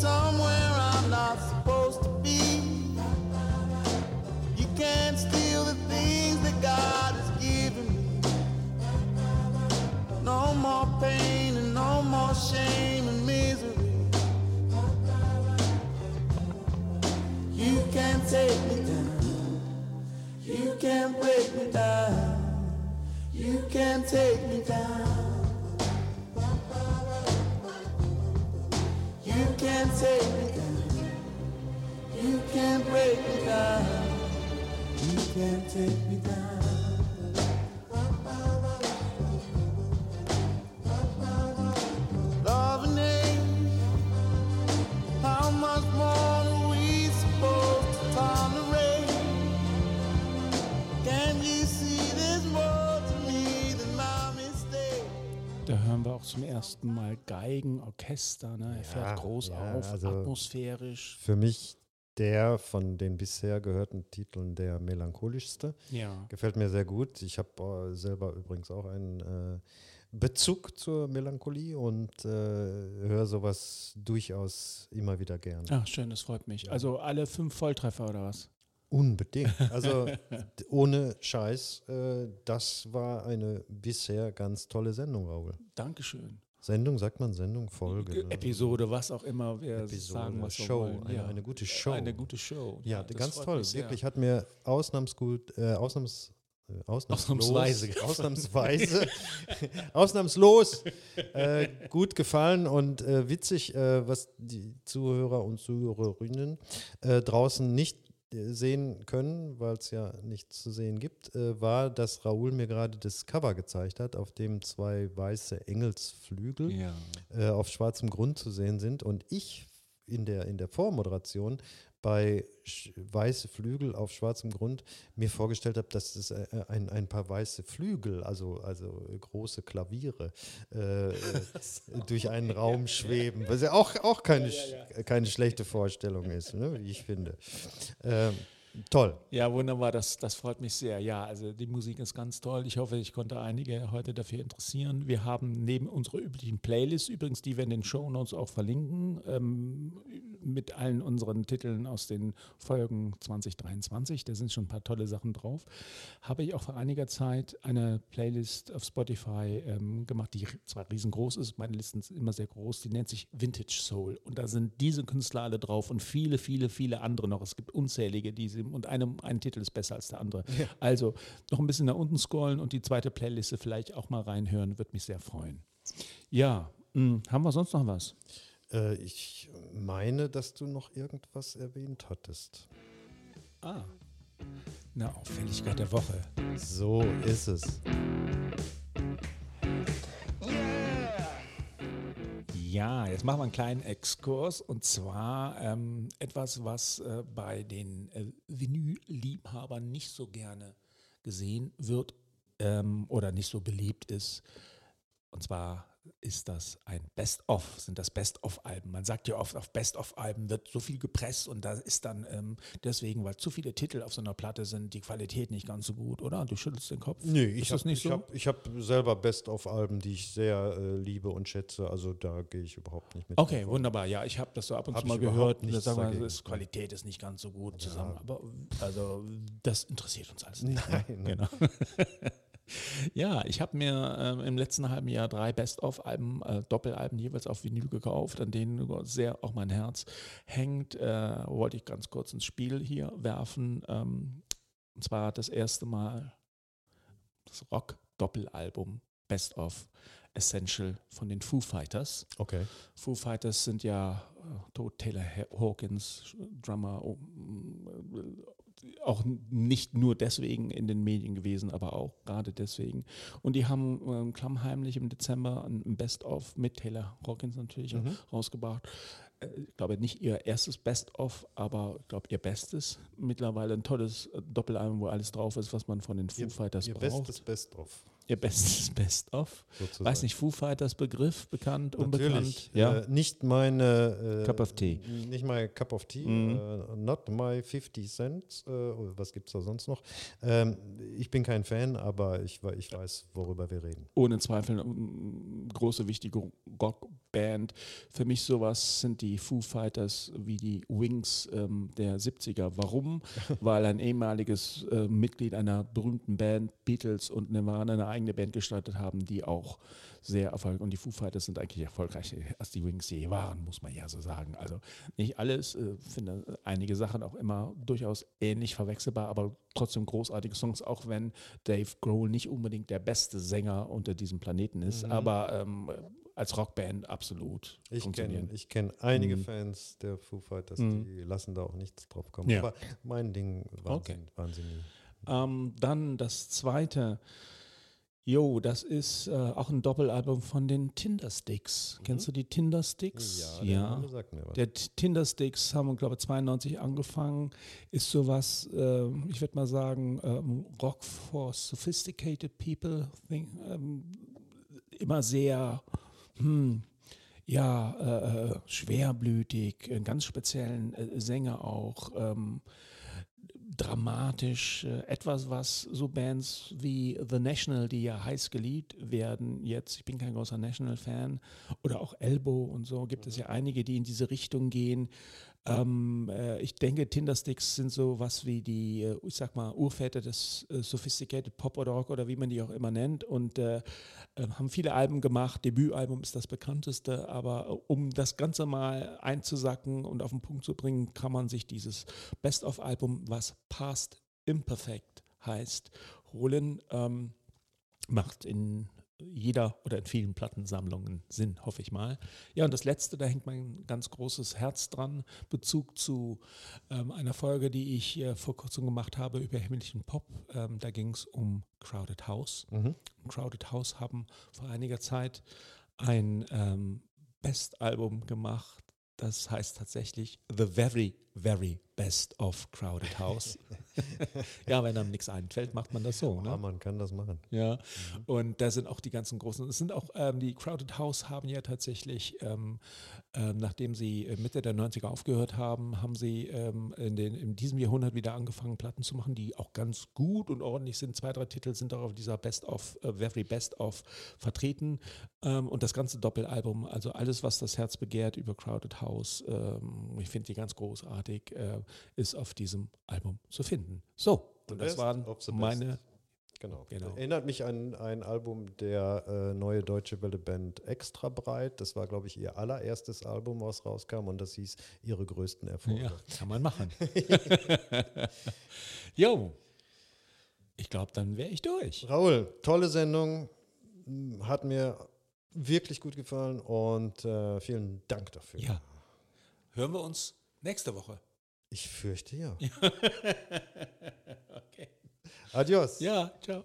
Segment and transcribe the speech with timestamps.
[0.00, 2.62] Somewhere I'm not supposed to be.
[4.56, 8.20] You can't steal the things that God has given me.
[10.22, 13.92] No more pain and no more shame and misery.
[17.52, 19.60] You can't take me down.
[20.42, 22.72] You can't break me down.
[23.34, 25.19] You can't take me down.
[56.30, 58.56] Zum ersten Mal Geigen, Orchester.
[58.56, 58.76] Ne?
[58.78, 61.18] Er fährt Ja, groß ja, auf, also- atmosphärisch.
[61.20, 61.76] Für mich
[62.18, 65.74] der von den bisher gehörten Titeln der melancholischste.
[65.90, 66.26] Ja.
[66.28, 67.22] Gefällt mir sehr gut.
[67.22, 69.60] Ich habe äh, selber übrigens auch ein, äh,
[70.12, 75.64] Bezug zur Melancholie und äh, höre sowas durchaus immer wieder gern.
[75.70, 76.70] Ach, schön, das freut mich.
[76.70, 78.50] Also alle fünf Volltreffer oder was?
[78.88, 79.54] Unbedingt.
[79.70, 80.08] Also
[80.68, 85.54] ohne Scheiß, äh, das war eine bisher ganz tolle Sendung, Raul.
[85.76, 86.40] Dankeschön.
[86.60, 88.24] Sendung, sagt man Sendung, Folge.
[88.24, 88.30] ne?
[88.30, 91.06] Episode, was auch immer wir Episode, sagen, was Show, wollen.
[91.06, 91.92] eine- eine gute Show.
[91.92, 92.80] Eine gute Show.
[92.84, 93.58] Ja, das ganz toll.
[93.60, 93.74] mich.
[93.74, 96.32] Wirklich hat mir ausnahmsgut, äh, ausnahms,
[96.68, 98.02] äh, ausnahmslos, Ausnahmsweise.
[98.04, 99.06] ausnahmsweise,
[99.94, 100.84] ausnahmslos
[101.32, 106.58] äh, gut gefallen und äh, witzig, äh, was die Zuhörer und Zuhörerinnen
[107.00, 111.90] äh, draußen nicht äh, sehen können, weil es ja nichts zu sehen gibt, äh, war,
[111.90, 116.94] dass Raoul mir gerade das Cover gezeigt hat, auf dem zwei weiße Engelsflügel Ja.
[117.30, 119.66] äh, auf schwarzem Grund zu sehen sind und ich
[120.06, 121.58] in der, in der Vormoderation
[122.02, 122.44] bei
[122.96, 124.84] weiße Flügel auf schwarzem Grund
[125.16, 129.62] mir vorgestellt habe, dass es äh, ein, ein paar weiße Flügel, also, also äh, große
[129.62, 130.32] Klaviere,
[130.74, 131.14] äh, äh,
[132.06, 136.78] durch einen Raum schweben, was ja auch, auch keine, sch- keine schlechte Vorstellung ist, ne,
[136.82, 137.36] wie ich finde.
[138.02, 138.34] Ähm,
[138.88, 139.16] toll.
[139.30, 141.00] Ja, wunderbar, das, das freut mich sehr.
[141.00, 142.66] Ja, also die Musik ist ganz toll.
[142.66, 145.06] Ich hoffe, ich konnte einige heute dafür interessieren.
[145.08, 149.20] Wir haben neben unserer üblichen Playlist, übrigens, die wir in den Show Notes auch verlinken,
[149.26, 149.92] ähm,
[150.42, 155.32] mit allen unseren Titeln aus den Folgen 2023, da sind schon ein paar tolle Sachen
[155.32, 155.64] drauf,
[156.22, 161.36] habe ich auch vor einiger Zeit eine Playlist auf Spotify ähm, gemacht, die zwar riesengroß
[161.36, 164.20] ist, meine Listen sind immer sehr groß, die nennt sich Vintage Soul.
[164.24, 167.42] Und da sind diese Künstler alle drauf und viele, viele, viele andere noch.
[167.42, 170.44] Es gibt unzählige, die sind, und eine, ein Titel ist besser als der andere.
[170.78, 171.14] Also
[171.50, 174.90] noch ein bisschen nach unten scrollen und die zweite Playliste vielleicht auch mal reinhören, würde
[174.92, 175.62] mich sehr freuen.
[176.30, 178.14] Ja, mh, haben wir sonst noch was?
[178.72, 182.68] Äh, ich meine, dass du noch irgendwas erwähnt hattest.
[183.60, 183.84] Ah.
[184.94, 186.20] Eine Auffälligkeit der Woche.
[186.56, 187.80] So ist es.
[192.54, 198.08] Ja, jetzt machen wir einen kleinen Exkurs und zwar ähm, etwas, was äh, bei den
[198.12, 200.76] äh, Vinyl-Liebhabern nicht so gerne
[201.22, 202.14] gesehen wird
[202.60, 204.42] ähm, oder nicht so beliebt ist.
[205.30, 205.89] Und zwar
[206.20, 208.90] ist das ein Best-of, sind das Best-of-Alben.
[208.90, 212.56] Man sagt ja oft, auf Best-of-Alben wird so viel gepresst und da ist dann ähm,
[212.84, 215.94] deswegen, weil zu viele Titel auf so einer Platte sind, die Qualität nicht ganz so
[215.94, 216.44] gut, oder?
[216.44, 217.24] Du schüttelst den Kopf.
[217.24, 218.10] Nee, ich ist habe so?
[218.10, 221.88] hab, ich hab selber Best-of-Alben, die ich sehr äh, liebe und schätze.
[221.88, 223.38] Also da gehe ich überhaupt nicht mit.
[223.38, 224.06] Okay, wunderbar.
[224.06, 225.60] Ja, ich habe das so ab und Hab zu mal gehört.
[225.62, 228.16] Da sagen wir, das Qualität ist nicht ganz so gut zusammen.
[228.18, 228.40] Aber
[228.80, 229.24] also
[229.62, 230.80] das interessiert uns alles nicht.
[230.90, 231.24] Nein, nein.
[231.24, 231.48] Genau.
[233.14, 237.64] ja, ich habe mir ähm, im letzten halben Jahr drei Best-of-Alben, äh, Doppelalben jeweils auf
[237.64, 240.04] Vinyl gekauft, an denen sehr auch mein Herz
[240.44, 240.94] hängt.
[240.94, 243.82] Äh, wollte ich ganz kurz ins Spiel hier werfen.
[243.88, 244.42] Ähm,
[244.94, 246.32] und zwar das erste Mal
[247.46, 249.88] das Rock-Doppelalbum Best of
[250.34, 252.26] Essential von den Foo Fighters.
[252.38, 252.64] Okay.
[252.94, 257.02] Foo Fighters sind ja äh, Tod Taylor Ha- Hawkins, Drummer,
[259.04, 263.04] auch nicht nur deswegen in den Medien gewesen, aber auch gerade deswegen.
[263.42, 268.16] Und die haben ähm, klammheimlich im Dezember ein Best-of mit Taylor Hawkins natürlich Mhm.
[268.32, 268.86] rausgebracht.
[269.40, 272.98] Äh, Ich glaube nicht ihr erstes Best-of, aber ich glaube ihr bestes.
[273.16, 276.50] Mittlerweile ein tolles äh, Doppelalbum, wo alles drauf ist, was man von den Foo Ihr,
[276.50, 277.02] Fighters ihr braucht.
[277.26, 278.04] bestes Best-of.
[278.30, 279.64] Ihr bestes Best-of.
[279.98, 282.34] Weiß nicht, Foo Fighters Begriff, bekannt, unbekannt?
[282.34, 282.70] Natürlich.
[282.72, 282.98] Ja.
[282.98, 284.42] Äh, nicht meine.
[284.42, 285.00] Äh, Cup of tea.
[285.28, 286.26] Nicht mein Cup of Tea.
[286.26, 286.56] Mhm.
[286.56, 288.64] Äh, not my 50 Cents.
[288.66, 290.02] Äh, oder was gibt es da sonst noch?
[290.42, 290.76] Ähm,
[291.16, 294.06] ich bin kein Fan, aber ich, ich weiß, worüber wir reden.
[294.14, 296.42] ohne Zweifel eine mm, große, wichtige
[296.80, 297.74] Rockband.
[298.10, 302.72] Für mich sowas sind die Foo Fighters wie die Wings ähm, der 70er.
[302.76, 303.22] Warum?
[303.60, 308.94] Weil ein ehemaliges äh, Mitglied einer berühmten Band, Beatles und Nirvana, eine eigene Band gestartet
[308.96, 309.78] haben, die auch
[310.22, 313.80] sehr erfolgreich und die Foo Fighters sind eigentlich erfolgreicher als die Wings je waren, muss
[313.80, 314.54] man ja so sagen.
[314.54, 314.80] Also
[315.16, 320.82] nicht alles, äh, finde einige Sachen auch immer durchaus ähnlich verwechselbar, aber trotzdem großartige Songs,
[320.82, 321.32] auch wenn
[321.64, 325.90] Dave Grohl nicht unbedingt der beste Sänger unter diesem Planeten ist, aber ähm,
[326.34, 328.68] als Rockband absolut Ich kenne ich
[329.02, 329.44] einige Mhm.
[329.44, 331.04] Fans der Foo Fighters, Mhm.
[331.04, 332.50] die lassen da auch nichts drauf kommen.
[332.50, 332.58] Ja.
[332.60, 334.16] Aber mein Ding waren, Okay.
[334.16, 334.84] nie.
[335.26, 337.18] Ähm, dann das zweite.
[338.24, 342.00] Jo, das ist äh, auch ein Doppelalbum von den Tindersticks.
[342.04, 343.60] Kennst du die Tindersticks?
[343.62, 343.68] Mhm.
[343.68, 344.54] Ja, der Name sagt mir was.
[344.54, 347.50] Der Tindersticks haben, glaube ich, 92 angefangen.
[347.90, 353.08] Ist sowas, äh, ich würde mal sagen, ähm, Rock for Sophisticated People.
[353.28, 354.04] Thing, ähm,
[354.98, 355.82] immer sehr,
[356.36, 356.82] hm,
[357.46, 362.12] ja, äh, äh, schwerblütig, einen ganz speziellen äh, Sänger auch.
[362.14, 362.60] Ähm,
[363.76, 369.96] dramatisch, äh, etwas, was so Bands wie The National, die ja heiß geliebt werden, jetzt,
[369.96, 371.40] ich bin kein großer National-Fan,
[371.82, 375.08] oder auch Elbow und so, gibt es ja einige, die in diese Richtung gehen.
[375.66, 380.20] Ähm, äh, ich denke, Tindersticks sind so was wie die, äh, ich sag mal, Urväter
[380.20, 383.82] des äh, Sophisticated Pop oder Rock oder wie man die auch immer nennt und äh,
[384.36, 385.64] äh, haben viele Alben gemacht.
[385.64, 390.64] Debütalbum ist das bekannteste, aber äh, um das Ganze mal einzusacken und auf den Punkt
[390.64, 392.06] zu bringen, kann man sich dieses
[392.40, 395.90] Best-of-Album, was Past Imperfect heißt,
[396.32, 396.80] holen.
[396.90, 397.34] Ähm,
[398.08, 398.88] macht in
[399.32, 402.18] jeder oder in vielen Plattensammlungen Sinn, hoffe ich mal.
[402.54, 406.40] Ja, und das letzte, da hängt mein ganz großes Herz dran, Bezug zu
[406.90, 410.26] ähm, einer Folge, die ich äh, vor kurzem gemacht habe über himmlischen Pop.
[410.54, 412.66] Ähm, da ging es um Crowded House.
[413.28, 415.42] Crowded House haben vor einiger Zeit
[415.96, 417.02] ein ähm,
[417.42, 418.84] Bestalbum gemacht.
[419.16, 423.58] Das heißt tatsächlich The Very, Very Best of Crowded House.
[424.66, 426.40] ja, wenn einem nichts einfällt, macht man das so.
[426.44, 426.56] Ja, Ne?
[426.56, 427.38] man kann das machen.
[427.50, 427.78] Ja,
[428.26, 429.68] und da sind auch die ganzen großen.
[429.68, 432.78] Es sind auch ähm, die Crowded House haben ja tatsächlich, ähm,
[433.34, 437.54] ähm, nachdem sie äh, Mitte der 90er aufgehört haben, haben sie ähm, in, den, in
[437.54, 441.14] diesem Jahrhundert wieder angefangen, Platten zu machen, die auch ganz gut und ordentlich sind.
[441.14, 444.02] Zwei, drei Titel sind auch auf dieser Best of, äh, Very Best of
[444.38, 445.00] vertreten.
[445.42, 450.16] Ähm, und das ganze Doppelalbum, also alles, was das Herz begehrt über Crowded House, ähm,
[450.18, 451.80] ich finde die ganz großartig, äh,
[452.16, 454.02] ist auf diesem Album zu finden.
[454.16, 455.98] So, und das waren meine.
[456.60, 456.86] Genau.
[456.90, 457.16] Genau.
[457.16, 461.80] Erinnert mich an ein Album der äh, neue deutsche Welle Band Extra Breit.
[461.80, 466.02] Das war, glaube ich, ihr allererstes Album, was rauskam und das hieß Ihre größten Erfolge.
[466.02, 466.90] Ja, kann man machen.
[469.14, 469.52] Jo,
[470.76, 472.08] ich glaube, dann wäre ich durch.
[472.08, 473.48] Raul, tolle Sendung.
[474.42, 474.96] Hat mir
[475.52, 478.60] wirklich gut gefallen und äh, vielen Dank dafür.
[478.60, 478.80] Ja.
[479.72, 481.20] Hören wir uns nächste Woche.
[481.70, 482.56] Ich fürchte ja.
[484.72, 484.88] Okay.
[485.52, 486.00] Adios.
[486.00, 486.64] Ja, ciao.